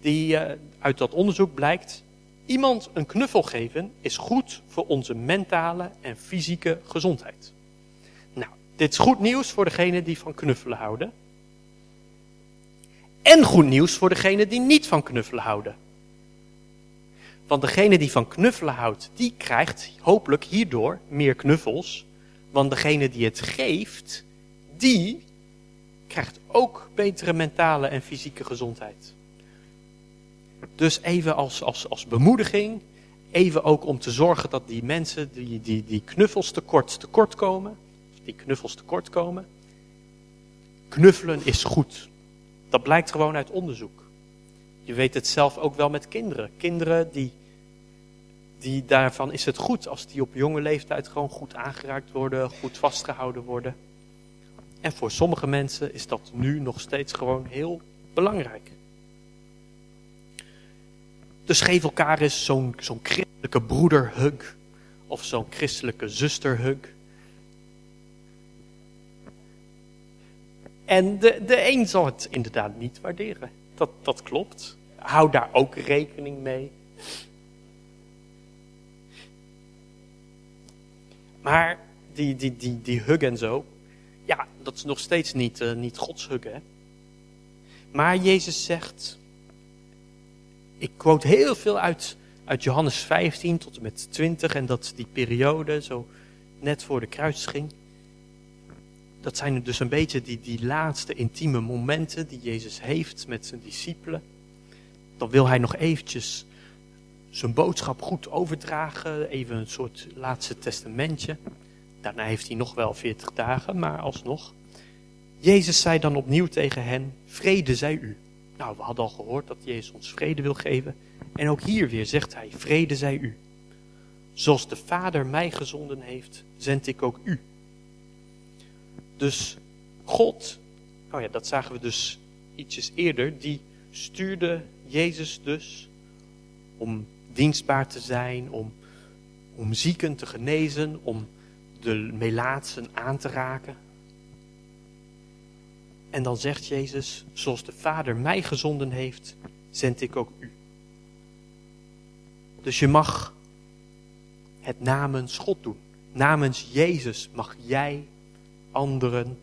Die, 0.00 0.32
uh, 0.32 0.52
uit 0.78 0.98
dat 0.98 1.12
onderzoek 1.12 1.54
blijkt, 1.54 2.04
iemand 2.46 2.90
een 2.92 3.06
knuffel 3.06 3.42
geven 3.42 3.92
is 4.00 4.16
goed 4.16 4.62
voor 4.66 4.86
onze 4.86 5.14
mentale 5.14 5.90
en 6.00 6.16
fysieke 6.16 6.78
gezondheid. 6.84 7.52
Nou, 8.32 8.50
dit 8.76 8.92
is 8.92 8.98
goed 8.98 9.20
nieuws 9.20 9.50
voor 9.50 9.64
degenen 9.64 10.04
die 10.04 10.18
van 10.18 10.34
knuffelen 10.34 10.78
houden. 10.78 11.12
En 13.22 13.44
goed 13.44 13.66
nieuws 13.66 13.92
voor 13.92 14.08
degenen 14.08 14.48
die 14.48 14.60
niet 14.60 14.86
van 14.86 15.02
knuffelen 15.02 15.42
houden. 15.42 15.76
Want 17.50 17.62
degene 17.62 17.98
die 17.98 18.10
van 18.10 18.28
knuffelen 18.28 18.74
houdt, 18.74 19.10
die 19.14 19.34
krijgt 19.36 19.90
hopelijk 20.00 20.44
hierdoor 20.44 20.98
meer 21.08 21.34
knuffels. 21.34 22.06
Want 22.50 22.70
degene 22.70 23.08
die 23.08 23.24
het 23.24 23.40
geeft, 23.40 24.24
die 24.76 25.22
krijgt 26.06 26.40
ook 26.46 26.90
betere 26.94 27.32
mentale 27.32 27.86
en 27.86 28.02
fysieke 28.02 28.44
gezondheid. 28.44 29.14
Dus 30.74 31.00
even 31.02 31.36
als, 31.36 31.62
als, 31.62 31.88
als 31.88 32.06
bemoediging, 32.06 32.80
even 33.30 33.64
ook 33.64 33.86
om 33.86 33.98
te 33.98 34.10
zorgen 34.10 34.50
dat 34.50 34.62
die 34.68 34.84
mensen 34.84 35.30
die, 35.32 35.60
die, 35.60 35.84
die 35.84 36.02
knuffels 36.04 36.50
tekort, 36.50 37.00
tekort 37.00 37.34
komen, 37.34 37.76
die 38.24 38.34
knuffels 38.34 38.74
tekort 38.74 39.10
komen, 39.10 39.46
knuffelen 40.88 41.40
is 41.44 41.64
goed. 41.64 42.08
Dat 42.68 42.82
blijkt 42.82 43.10
gewoon 43.10 43.36
uit 43.36 43.50
onderzoek. 43.50 44.02
Je 44.82 44.94
weet 44.94 45.14
het 45.14 45.26
zelf 45.26 45.58
ook 45.58 45.76
wel 45.76 45.90
met 45.90 46.08
kinderen. 46.08 46.50
Kinderen 46.56 47.12
die, 47.12 47.32
die 48.60 48.84
daarvan 48.84 49.32
is 49.32 49.44
het 49.44 49.56
goed 49.56 49.88
als 49.88 50.06
die 50.06 50.22
op 50.22 50.34
jonge 50.34 50.60
leeftijd 50.60 51.08
gewoon 51.08 51.28
goed 51.28 51.54
aangeraakt 51.54 52.12
worden, 52.12 52.50
goed 52.50 52.78
vastgehouden 52.78 53.42
worden. 53.42 53.76
En 54.80 54.92
voor 54.92 55.10
sommige 55.10 55.46
mensen 55.46 55.94
is 55.94 56.06
dat 56.06 56.30
nu 56.32 56.60
nog 56.60 56.80
steeds 56.80 57.12
gewoon 57.12 57.46
heel 57.48 57.80
belangrijk. 58.14 58.70
Dus 61.44 61.60
geef 61.60 61.82
elkaar 61.82 62.20
eens 62.20 62.44
zo'n 62.44 62.74
zo'n 62.78 63.00
christelijke 63.02 63.62
broederhug 63.62 64.56
of 65.06 65.24
zo'n 65.24 65.46
christelijke 65.50 66.08
zusterhug. 66.08 66.76
En 70.84 71.18
de, 71.18 71.42
de 71.46 71.68
een 71.68 71.86
zal 71.86 72.04
het 72.04 72.28
inderdaad 72.30 72.78
niet 72.78 73.00
waarderen. 73.00 73.50
Dat, 73.74 73.90
dat 74.02 74.22
klopt. 74.22 74.76
Hou 74.96 75.30
daar 75.30 75.48
ook 75.52 75.74
rekening 75.74 76.38
mee. 76.38 76.70
Maar 81.40 81.78
die, 82.12 82.36
die, 82.36 82.56
die, 82.56 82.82
die 82.82 83.00
hug 83.00 83.18
en 83.18 83.38
zo, 83.38 83.64
ja, 84.24 84.46
dat 84.62 84.74
is 84.74 84.84
nog 84.84 84.98
steeds 84.98 85.32
niet, 85.32 85.60
uh, 85.60 85.72
niet 85.72 85.96
Gods 85.96 86.28
hug. 86.28 86.46
Maar 87.90 88.16
Jezus 88.16 88.64
zegt, 88.64 89.18
ik 90.78 90.90
quote 90.96 91.26
heel 91.26 91.54
veel 91.54 91.78
uit, 91.78 92.16
uit 92.44 92.62
Johannes 92.62 92.96
15 92.96 93.58
tot 93.58 93.76
en 93.76 93.82
met 93.82 94.06
20 94.10 94.54
en 94.54 94.66
dat 94.66 94.92
die 94.96 95.06
periode, 95.12 95.82
zo 95.82 96.06
net 96.60 96.82
voor 96.82 97.00
de 97.00 97.06
kruising. 97.06 97.72
Dat 99.20 99.36
zijn 99.36 99.62
dus 99.62 99.80
een 99.80 99.88
beetje 99.88 100.22
die, 100.22 100.40
die 100.40 100.64
laatste 100.64 101.14
intieme 101.14 101.60
momenten 101.60 102.28
die 102.28 102.40
Jezus 102.42 102.80
heeft 102.82 103.26
met 103.26 103.46
zijn 103.46 103.60
discipelen. 103.64 104.22
Dan 105.16 105.30
wil 105.30 105.48
hij 105.48 105.58
nog 105.58 105.76
eventjes 105.76 106.44
zijn 107.30 107.54
boodschap 107.54 108.02
goed 108.02 108.30
overdragen, 108.30 109.28
even 109.28 109.56
een 109.56 109.66
soort 109.66 110.06
laatste 110.14 110.58
testamentje. 110.58 111.36
Daarna 112.00 112.24
heeft 112.24 112.46
hij 112.46 112.56
nog 112.56 112.74
wel 112.74 112.94
40 112.94 113.32
dagen, 113.32 113.78
maar 113.78 113.98
alsnog. 113.98 114.54
Jezus 115.38 115.80
zei 115.80 115.98
dan 115.98 116.16
opnieuw 116.16 116.46
tegen 116.46 116.84
hen, 116.84 117.14
vrede 117.26 117.74
zij 117.74 117.98
u. 118.00 118.16
Nou, 118.56 118.76
we 118.76 118.82
hadden 118.82 119.04
al 119.04 119.10
gehoord 119.10 119.46
dat 119.46 119.56
Jezus 119.64 119.90
ons 119.90 120.12
vrede 120.12 120.42
wil 120.42 120.54
geven. 120.54 120.96
En 121.34 121.48
ook 121.48 121.62
hier 121.62 121.88
weer 121.88 122.06
zegt 122.06 122.34
hij, 122.34 122.48
vrede 122.56 122.96
zij 122.96 123.18
u. 123.18 123.36
Zoals 124.32 124.68
de 124.68 124.76
Vader 124.76 125.26
mij 125.26 125.50
gezonden 125.50 126.00
heeft, 126.00 126.44
zend 126.56 126.86
ik 126.86 127.02
ook 127.02 127.20
u. 127.24 127.40
Dus 129.16 129.56
God, 130.04 130.58
nou 131.10 131.22
ja, 131.22 131.28
dat 131.28 131.46
zagen 131.46 131.72
we 131.72 131.78
dus 131.80 132.18
ietsjes 132.54 132.92
eerder, 132.94 133.38
die 133.38 133.60
stuurde 133.90 134.62
Jezus 134.86 135.40
dus 135.44 135.88
om 136.76 137.06
dienstbaar 137.32 137.86
te 137.86 138.00
zijn, 138.00 138.50
om, 138.50 138.72
om 139.54 139.72
zieken 139.72 140.14
te 140.14 140.26
genezen, 140.26 141.00
om 141.02 141.28
de 141.80 141.94
melaatsen 141.94 142.86
aan 142.92 143.16
te 143.16 143.28
raken. 143.28 143.76
En 146.10 146.22
dan 146.22 146.36
zegt 146.36 146.66
Jezus, 146.66 147.24
zoals 147.32 147.64
de 147.64 147.72
Vader 147.72 148.16
mij 148.16 148.42
gezonden 148.42 148.90
heeft, 148.90 149.36
zend 149.70 150.00
ik 150.00 150.16
ook 150.16 150.30
u. 150.38 150.50
Dus 152.62 152.78
je 152.78 152.88
mag 152.88 153.34
het 154.60 154.80
namens 154.80 155.38
God 155.38 155.56
doen. 155.60 155.76
Namens 156.12 156.68
Jezus 156.72 157.28
mag 157.34 157.56
jij 157.58 158.06
anderen 158.70 159.38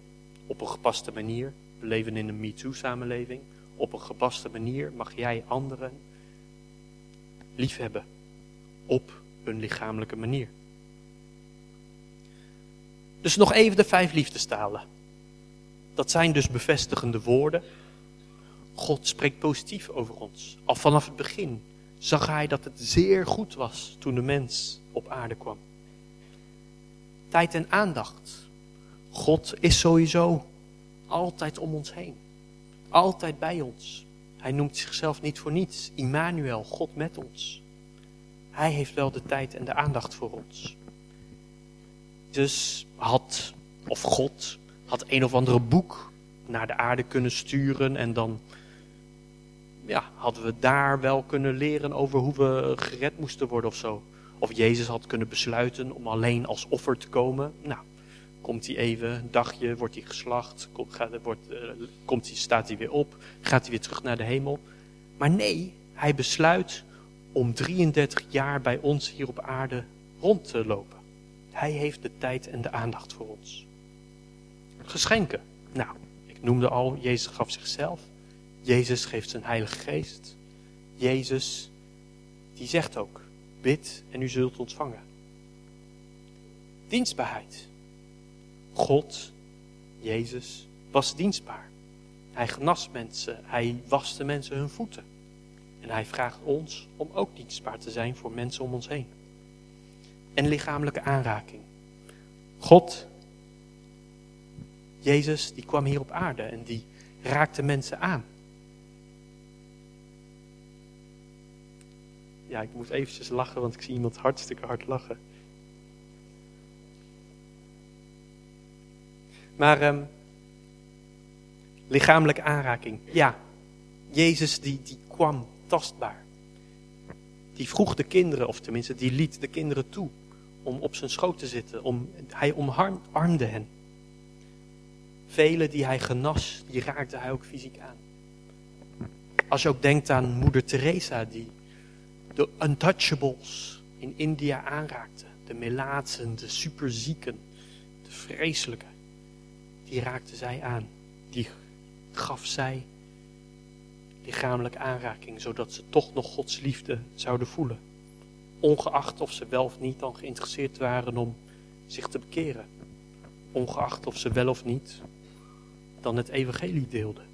op 0.48 0.62
een 0.62 0.68
gepaste 0.68 1.12
manier, 1.12 1.54
we 1.80 1.88
leven 1.88 2.18
in 2.18 2.28
een 2.28 2.40
MeToo-samenleving, 2.40 3.42
op 3.76 3.94
een 3.94 4.02
gepaste 4.02 4.50
manier 4.50 4.92
mag 4.96 5.16
jij 5.16 5.44
anderen 5.48 5.92
liefhebben 7.58 8.03
op 8.86 9.22
hun 9.43 9.60
lichamelijke 9.60 10.16
manier. 10.16 10.47
Dus 13.22 13.36
nog 13.36 13.53
even 13.53 13.78
de 13.78 13.84
vijf 13.84 14.14
liefdestalen. 14.14 14.82
Dat 15.93 16.12
zijn 16.12 16.32
dus 16.32 16.49
bevestigende 16.49 17.22
woorden. 17.22 17.64
God 18.74 19.08
spreekt 19.08 19.39
positief 19.39 19.89
over 19.89 20.16
ons. 20.16 20.58
Al 20.66 20.76
vanaf 20.76 21.05
het 21.05 21.16
begin 21.16 21.62
zag 21.97 22.28
hij 22.28 22.47
dat 22.47 22.64
het 22.64 22.80
zeer 22.80 23.26
goed 23.26 23.53
was 23.53 23.95
toen 23.99 24.16
de 24.16 24.22
mens 24.22 24.80
op 24.91 25.10
aarde 25.10 25.36
kwam. 25.36 25.58
Tijd 27.30 27.53
en 27.53 27.66
aandacht. 27.70 28.47
God 29.10 29.53
is 29.60 29.80
sowieso 29.80 30.45
altijd 31.08 31.58
om 31.58 31.74
ons 31.74 31.93
heen. 31.93 32.16
Altijd 32.89 33.39
bij 33.39 33.62
ons. 33.62 34.05
Hij 34.48 34.56
noemt 34.56 34.78
zichzelf 34.78 35.22
niet 35.22 35.39
voor 35.39 35.52
niets. 35.52 35.91
Immanuel, 35.95 36.64
God 36.64 36.95
met 36.95 37.18
ons. 37.18 37.62
Hij 38.52 38.72
heeft 38.72 38.93
wel 38.93 39.12
de 39.12 39.22
tijd 39.24 39.56
en 39.56 39.66
de 39.66 39.74
aandacht 39.74 40.16
voor 40.16 40.30
ons. 40.32 40.78
Dus 42.30 42.86
had, 42.95 43.54
of 43.88 44.02
God, 44.02 44.58
had 44.86 45.04
een 45.08 45.24
of 45.24 45.34
andere 45.34 45.60
boek 45.60 46.12
naar 46.45 46.68
de 46.68 46.78
aarde 46.78 47.04
kunnen 47.04 47.32
sturen 47.32 47.95
en 47.95 48.14
dan 48.14 48.39
ja, 49.86 50.04
hadden 50.16 50.43
we 50.43 50.54
daar 50.60 51.00
wel 51.02 51.24
kunnen 51.24 51.58
leren 51.58 51.93
over 51.93 52.20
hoe 52.20 52.34
we 52.34 52.74
gered 52.76 53.20
moesten 53.20 53.48
worden 53.48 53.70
of 53.70 53.76
zo. 53.76 54.04
Of 54.39 54.54
Jezus 54.54 54.88
had 54.88 55.08
kunnen 55.08 55.28
besluiten 55.28 55.91
om 55.91 56.08
alleen 56.08 56.45
als 56.45 56.66
offer 56.70 56.98
te 56.98 57.08
komen. 57.08 57.54
Nou, 57.62 57.80
komt 58.48 58.68
hij 58.68 58.78
even, 58.78 59.10
een 59.10 59.32
dagje, 59.32 59.76
wordt 59.76 59.95
hij 59.95 60.04
geslacht, 60.04 60.70
wordt, 61.22 61.52
uh, 61.52 61.58
komt 62.06 62.28
hij, 62.28 62.36
staat 62.36 62.68
hij 62.68 62.78
weer 62.78 62.91
op, 62.91 63.18
gaat 63.41 63.62
hij 63.62 63.70
weer 63.70 63.80
terug 63.80 64.04
naar 64.04 64.18
de 64.18 64.24
hemel. 64.24 64.60
Maar 65.18 65.30
nee, 65.30 65.74
hij 65.93 66.16
besluit 66.16 66.84
om 67.32 67.54
33 67.54 68.26
jaar 68.30 68.62
bij 68.62 68.78
ons 68.78 69.12
hier 69.12 69.28
op 69.28 69.39
aarde 69.39 69.84
rond 70.20 70.48
te 70.48 70.66
lopen. 70.66 70.98
Hij 71.52 71.72
heeft 71.72 72.02
de 72.02 72.12
tijd 72.18 72.48
en 72.48 72.62
de 72.62 72.72
aandacht 72.72 73.14
voor 73.14 73.28
ons. 73.28 73.66
Geschenken. 74.86 75.41
Nou, 75.74 75.95
ik 76.26 76.43
noemde 76.43 76.70
al, 76.70 76.98
Jezus 77.02 77.28
gaf 77.34 77.52
zichzelf. 77.52 78.02
Jezus 78.62 79.06
geeft 79.06 79.30
zijn 79.30 79.43
Heilige 79.43 79.80
Geest. 79.80 80.36
Jezus, 80.95 81.70
die 82.54 82.68
zegt 82.68 82.98
ook, 82.98 83.22
bid 83.62 84.04
en 84.12 84.22
u 84.22 84.30
zult 84.30 84.58
ontvangen. 84.58 85.02
Dienstbaarheid. 86.88 87.68
God, 88.78 89.32
Jezus, 89.99 90.67
was 90.91 91.15
dienstbaar. 91.15 91.69
Hij 92.32 92.47
genas 92.47 92.89
mensen, 92.91 93.39
hij 93.43 93.82
waste 93.88 94.23
mensen 94.23 94.57
hun 94.57 94.69
voeten. 94.69 95.03
En 95.82 95.89
hij 95.89 96.05
vraagt 96.05 96.39
ons 96.43 96.88
om 96.97 97.09
ook 97.13 97.36
dienstbaar 97.36 97.80
te 97.80 97.91
zijn 97.91 98.15
voor 98.15 98.32
mensen 98.32 98.63
om 98.63 98.73
ons 98.73 98.88
heen. 98.88 99.07
en 100.34 100.47
lichamelijke 100.47 101.01
aanraking. 101.01 101.61
God, 102.57 103.07
Jezus, 104.99 105.53
die 105.53 105.65
kwam 105.65 105.86
hier 105.86 105.99
op 105.99 106.11
aarde 106.11 106.41
en 106.41 106.63
die 106.63 106.86
raakte 107.21 107.61
mensen 107.61 107.99
aan. 107.99 108.25
Ja, 112.47 112.61
ik 112.61 112.73
moet 112.73 112.89
eventjes 112.89 113.30
lachen, 113.30 113.61
want 113.61 113.73
ik 113.73 113.82
zie 113.82 113.93
iemand 113.93 114.17
hartstikke 114.17 114.65
hard 114.65 114.88
lachen. 114.88 115.17
Maar 119.58 119.82
um, 119.88 120.08
lichamelijke 121.88 122.41
aanraking, 122.41 122.99
ja. 123.12 123.39
Jezus 124.10 124.60
die, 124.60 124.80
die 124.84 124.97
kwam 125.08 125.47
tastbaar. 125.68 126.24
Die 127.53 127.70
vroeg 127.70 127.95
de 127.95 128.03
kinderen, 128.03 128.47
of 128.47 128.60
tenminste 128.60 128.95
die 128.95 129.12
liet 129.12 129.41
de 129.41 129.47
kinderen 129.47 129.89
toe 129.89 130.10
om 130.64 130.80
op 130.80 130.95
zijn 130.95 131.10
schoot 131.10 131.38
te 131.38 131.47
zitten. 131.47 131.84
Om, 131.84 132.10
hij 132.28 132.53
omarmde 132.53 133.45
hen. 133.45 133.68
Velen 135.28 135.70
die 135.70 135.86
hij 135.86 135.99
genas, 135.99 136.64
die 136.70 136.82
raakte 136.82 137.18
hij 137.18 137.32
ook 137.32 137.45
fysiek 137.45 137.78
aan. 137.80 137.95
Als 139.47 139.62
je 139.62 139.70
ook 139.70 139.82
denkt 139.82 140.10
aan 140.10 140.32
moeder 140.32 140.64
Teresa, 140.64 141.26
die 141.26 141.47
de 142.34 142.49
untouchables 142.62 143.82
in 143.99 144.14
India 144.16 144.64
aanraakte. 144.64 145.26
De 145.47 145.53
melaatsen, 145.53 146.36
de 146.36 146.47
superzieken, 146.47 147.39
de 148.03 148.12
vreselijke. 148.12 148.86
Die 149.90 150.02
raakte 150.02 150.36
zij 150.36 150.62
aan. 150.62 150.88
Die 151.30 151.48
gaf 152.12 152.46
zij 152.46 152.86
lichamelijke 154.26 154.78
aanraking, 154.78 155.42
zodat 155.42 155.74
ze 155.74 155.84
toch 155.90 156.14
nog 156.14 156.26
Gods 156.26 156.60
liefde 156.60 157.00
zouden 157.16 157.48
voelen. 157.48 157.80
Ongeacht 158.60 159.22
of 159.22 159.32
ze 159.32 159.46
wel 159.50 159.64
of 159.64 159.80
niet 159.80 160.00
dan 160.00 160.16
geïnteresseerd 160.16 160.78
waren 160.78 161.18
om 161.18 161.36
zich 161.86 162.08
te 162.08 162.20
bekeren. 162.20 162.66
Ongeacht 163.52 164.08
of 164.08 164.18
ze 164.18 164.32
wel 164.32 164.50
of 164.50 164.66
niet 164.66 165.02
dan 166.02 166.18
het 166.18 166.30
evangelie 166.30 166.88
deelden. 166.88 167.26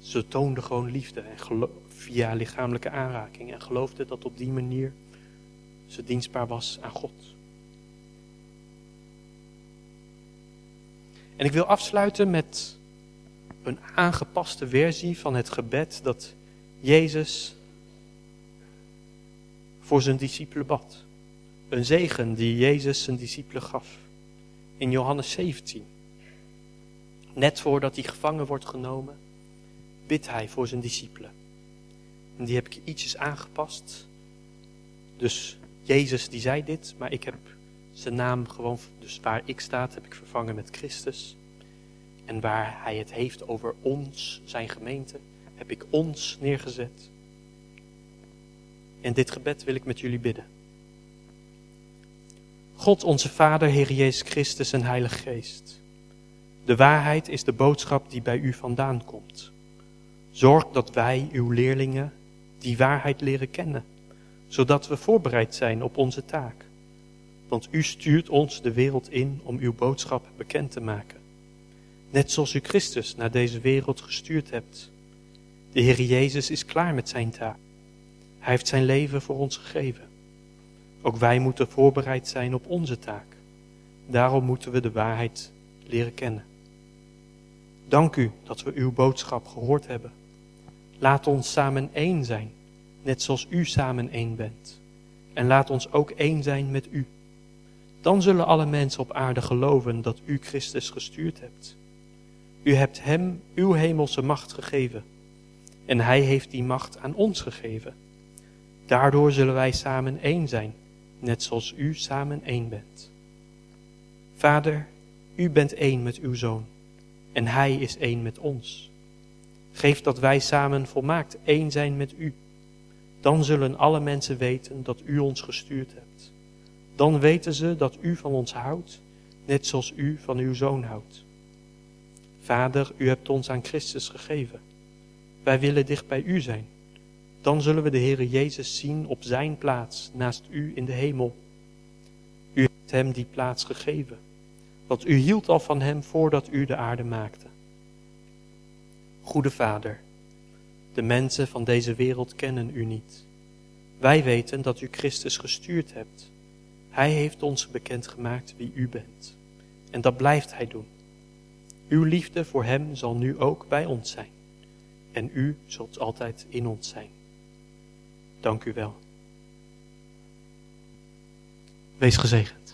Ze 0.00 0.28
toonden 0.28 0.62
gewoon 0.62 0.90
liefde 0.90 1.20
en 1.20 1.68
via 1.88 2.34
lichamelijke 2.34 2.90
aanraking 2.90 3.52
en 3.52 3.60
geloofden 3.60 4.06
dat 4.06 4.24
op 4.24 4.36
die 4.36 4.52
manier 4.52 4.92
ze 5.86 6.04
dienstbaar 6.04 6.46
was 6.46 6.78
aan 6.80 6.90
God. 6.90 7.35
En 11.36 11.46
ik 11.46 11.52
wil 11.52 11.64
afsluiten 11.64 12.30
met 12.30 12.76
een 13.62 13.78
aangepaste 13.94 14.68
versie 14.68 15.18
van 15.18 15.34
het 15.34 15.50
gebed 15.50 16.00
dat 16.02 16.34
Jezus 16.80 17.54
voor 19.80 20.02
zijn 20.02 20.16
discipelen 20.16 20.66
bad. 20.66 21.04
Een 21.68 21.84
zegen 21.84 22.34
die 22.34 22.56
Jezus 22.56 23.02
zijn 23.02 23.16
discipelen 23.16 23.62
gaf. 23.62 23.98
In 24.76 24.90
Johannes 24.90 25.30
17. 25.30 25.84
Net 27.32 27.60
voordat 27.60 27.94
hij 27.94 28.04
gevangen 28.04 28.46
wordt 28.46 28.66
genomen, 28.66 29.16
bidt 30.06 30.30
hij 30.30 30.48
voor 30.48 30.68
zijn 30.68 30.80
discipelen. 30.80 31.30
En 32.36 32.44
die 32.44 32.54
heb 32.54 32.66
ik 32.66 32.80
ietsjes 32.84 33.16
aangepast. 33.16 34.06
Dus 35.16 35.58
Jezus 35.82 36.28
die 36.28 36.40
zei 36.40 36.64
dit, 36.64 36.94
maar 36.98 37.12
ik 37.12 37.24
heb 37.24 37.34
zijn 37.98 38.14
naam 38.14 38.48
gewoon, 38.48 38.78
dus 38.98 39.20
waar 39.22 39.42
ik 39.44 39.60
staat, 39.60 39.94
heb 39.94 40.04
ik 40.04 40.14
vervangen 40.14 40.54
met 40.54 40.68
Christus. 40.70 41.36
En 42.24 42.40
waar 42.40 42.78
hij 42.82 42.96
het 42.96 43.12
heeft 43.12 43.48
over 43.48 43.74
ons, 43.80 44.40
zijn 44.44 44.68
gemeente, 44.68 45.18
heb 45.54 45.70
ik 45.70 45.84
ons 45.90 46.38
neergezet. 46.40 47.10
En 49.00 49.12
dit 49.12 49.30
gebed 49.30 49.64
wil 49.64 49.74
ik 49.74 49.84
met 49.84 50.00
jullie 50.00 50.18
bidden. 50.18 50.44
God 52.74 53.04
onze 53.04 53.28
Vader, 53.28 53.68
Heer 53.68 53.92
Jezus 53.92 54.28
Christus 54.28 54.72
en 54.72 54.82
Heilige 54.82 55.18
Geest. 55.18 55.80
De 56.64 56.76
waarheid 56.76 57.28
is 57.28 57.44
de 57.44 57.52
boodschap 57.52 58.10
die 58.10 58.22
bij 58.22 58.38
u 58.38 58.52
vandaan 58.52 59.04
komt. 59.04 59.50
Zorg 60.30 60.66
dat 60.72 60.90
wij, 60.90 61.28
uw 61.32 61.50
leerlingen, 61.50 62.12
die 62.58 62.76
waarheid 62.76 63.20
leren 63.20 63.50
kennen, 63.50 63.84
zodat 64.48 64.88
we 64.88 64.96
voorbereid 64.96 65.54
zijn 65.54 65.82
op 65.82 65.96
onze 65.96 66.24
taak. 66.24 66.65
Want 67.48 67.68
u 67.70 67.82
stuurt 67.82 68.28
ons 68.28 68.62
de 68.62 68.72
wereld 68.72 69.10
in 69.10 69.40
om 69.42 69.58
uw 69.58 69.74
boodschap 69.74 70.28
bekend 70.36 70.70
te 70.70 70.80
maken. 70.80 71.18
Net 72.10 72.30
zoals 72.30 72.54
u 72.54 72.60
Christus 72.62 73.16
naar 73.16 73.30
deze 73.30 73.60
wereld 73.60 74.00
gestuurd 74.00 74.50
hebt. 74.50 74.90
De 75.72 75.80
Heer 75.80 76.00
Jezus 76.00 76.50
is 76.50 76.64
klaar 76.64 76.94
met 76.94 77.08
zijn 77.08 77.30
taak. 77.30 77.56
Hij 78.38 78.52
heeft 78.52 78.68
zijn 78.68 78.84
leven 78.84 79.22
voor 79.22 79.36
ons 79.36 79.56
gegeven. 79.56 80.08
Ook 81.02 81.16
wij 81.16 81.38
moeten 81.38 81.68
voorbereid 81.68 82.28
zijn 82.28 82.54
op 82.54 82.66
onze 82.66 82.98
taak. 82.98 83.36
Daarom 84.06 84.44
moeten 84.44 84.72
we 84.72 84.80
de 84.80 84.92
waarheid 84.92 85.52
leren 85.86 86.14
kennen. 86.14 86.44
Dank 87.88 88.16
u 88.16 88.30
dat 88.44 88.62
we 88.62 88.72
uw 88.74 88.92
boodschap 88.92 89.46
gehoord 89.46 89.86
hebben. 89.86 90.12
Laat 90.98 91.26
ons 91.26 91.52
samen 91.52 91.90
één 91.92 92.24
zijn, 92.24 92.50
net 93.02 93.22
zoals 93.22 93.46
u 93.50 93.64
samen 93.64 94.10
één 94.10 94.36
bent. 94.36 94.80
En 95.32 95.46
laat 95.46 95.70
ons 95.70 95.92
ook 95.92 96.10
één 96.10 96.42
zijn 96.42 96.70
met 96.70 96.88
u. 96.90 97.06
Dan 98.06 98.22
zullen 98.22 98.46
alle 98.46 98.66
mensen 98.66 99.00
op 99.00 99.12
aarde 99.12 99.42
geloven 99.42 100.02
dat 100.02 100.20
u 100.24 100.38
Christus 100.42 100.90
gestuurd 100.90 101.40
hebt. 101.40 101.76
U 102.62 102.74
hebt 102.74 103.02
hem 103.02 103.42
uw 103.54 103.72
hemelse 103.72 104.22
macht 104.22 104.52
gegeven. 104.52 105.04
En 105.84 106.00
hij 106.00 106.20
heeft 106.20 106.50
die 106.50 106.62
macht 106.62 106.98
aan 106.98 107.14
ons 107.14 107.40
gegeven. 107.40 107.94
Daardoor 108.86 109.32
zullen 109.32 109.54
wij 109.54 109.72
samen 109.72 110.20
één 110.20 110.48
zijn, 110.48 110.74
net 111.18 111.42
zoals 111.42 111.74
u 111.76 111.94
samen 111.94 112.42
één 112.44 112.68
bent. 112.68 113.10
Vader, 114.36 114.86
u 115.34 115.50
bent 115.50 115.74
één 115.74 116.02
met 116.02 116.18
uw 116.18 116.34
zoon 116.34 116.64
en 117.32 117.46
hij 117.46 117.74
is 117.74 117.98
één 117.98 118.22
met 118.22 118.38
ons. 118.38 118.90
Geef 119.72 120.00
dat 120.00 120.18
wij 120.18 120.38
samen 120.38 120.86
volmaakt 120.86 121.36
één 121.44 121.70
zijn 121.70 121.96
met 121.96 122.14
u. 122.18 122.34
Dan 123.20 123.44
zullen 123.44 123.78
alle 123.78 124.00
mensen 124.00 124.38
weten 124.38 124.82
dat 124.82 125.02
u 125.04 125.18
ons 125.18 125.40
gestuurd 125.40 125.92
hebt. 125.94 126.05
Dan 126.96 127.20
weten 127.20 127.54
ze 127.54 127.76
dat 127.76 127.98
u 128.00 128.16
van 128.16 128.32
ons 128.32 128.52
houdt, 128.52 129.00
net 129.44 129.66
zoals 129.66 129.92
u 129.96 130.18
van 130.18 130.38
uw 130.38 130.54
zoon 130.54 130.82
houdt. 130.82 131.24
Vader, 132.40 132.92
u 132.96 133.08
hebt 133.08 133.28
ons 133.28 133.50
aan 133.50 133.64
Christus 133.64 134.08
gegeven. 134.08 134.60
Wij 135.42 135.60
willen 135.60 135.86
dicht 135.86 136.08
bij 136.08 136.22
u 136.22 136.40
zijn. 136.40 136.66
Dan 137.40 137.62
zullen 137.62 137.82
we 137.82 137.90
de 137.90 137.98
Heere 137.98 138.28
Jezus 138.28 138.78
zien 138.78 139.06
op 139.06 139.22
zijn 139.22 139.58
plaats 139.58 140.10
naast 140.14 140.44
u 140.50 140.72
in 140.74 140.84
de 140.84 140.92
hemel. 140.92 141.36
U 142.54 142.62
hebt 142.62 142.90
hem 142.90 143.12
die 143.12 143.26
plaats 143.30 143.64
gegeven, 143.64 144.18
want 144.86 145.06
u 145.06 145.14
hield 145.14 145.48
al 145.48 145.60
van 145.60 145.80
hem 145.80 146.02
voordat 146.02 146.48
u 146.50 146.64
de 146.64 146.76
aarde 146.76 147.04
maakte. 147.04 147.46
Goede 149.22 149.50
Vader, 149.50 150.00
de 150.94 151.02
mensen 151.02 151.48
van 151.48 151.64
deze 151.64 151.94
wereld 151.94 152.34
kennen 152.34 152.70
u 152.74 152.84
niet. 152.84 153.24
Wij 153.98 154.24
weten 154.24 154.62
dat 154.62 154.80
u 154.80 154.88
Christus 154.90 155.36
gestuurd 155.36 155.92
hebt. 155.92 156.30
Hij 156.96 157.10
heeft 157.10 157.42
ons 157.42 157.70
bekendgemaakt 157.70 158.54
wie 158.56 158.72
u 158.74 158.88
bent. 158.88 159.36
En 159.90 160.00
dat 160.00 160.16
blijft 160.16 160.54
hij 160.54 160.66
doen. 160.66 160.86
Uw 161.88 162.02
liefde 162.02 162.44
voor 162.44 162.64
hem 162.64 162.94
zal 162.94 163.16
nu 163.16 163.38
ook 163.38 163.68
bij 163.68 163.84
ons 163.84 164.10
zijn. 164.10 164.28
En 165.12 165.30
u 165.32 165.56
zult 165.66 165.98
altijd 165.98 166.46
in 166.48 166.66
ons 166.66 166.88
zijn. 166.88 167.08
Dank 168.40 168.64
u 168.64 168.72
wel. 168.72 168.94
Wees 171.98 172.16
gezegend. 172.16 172.65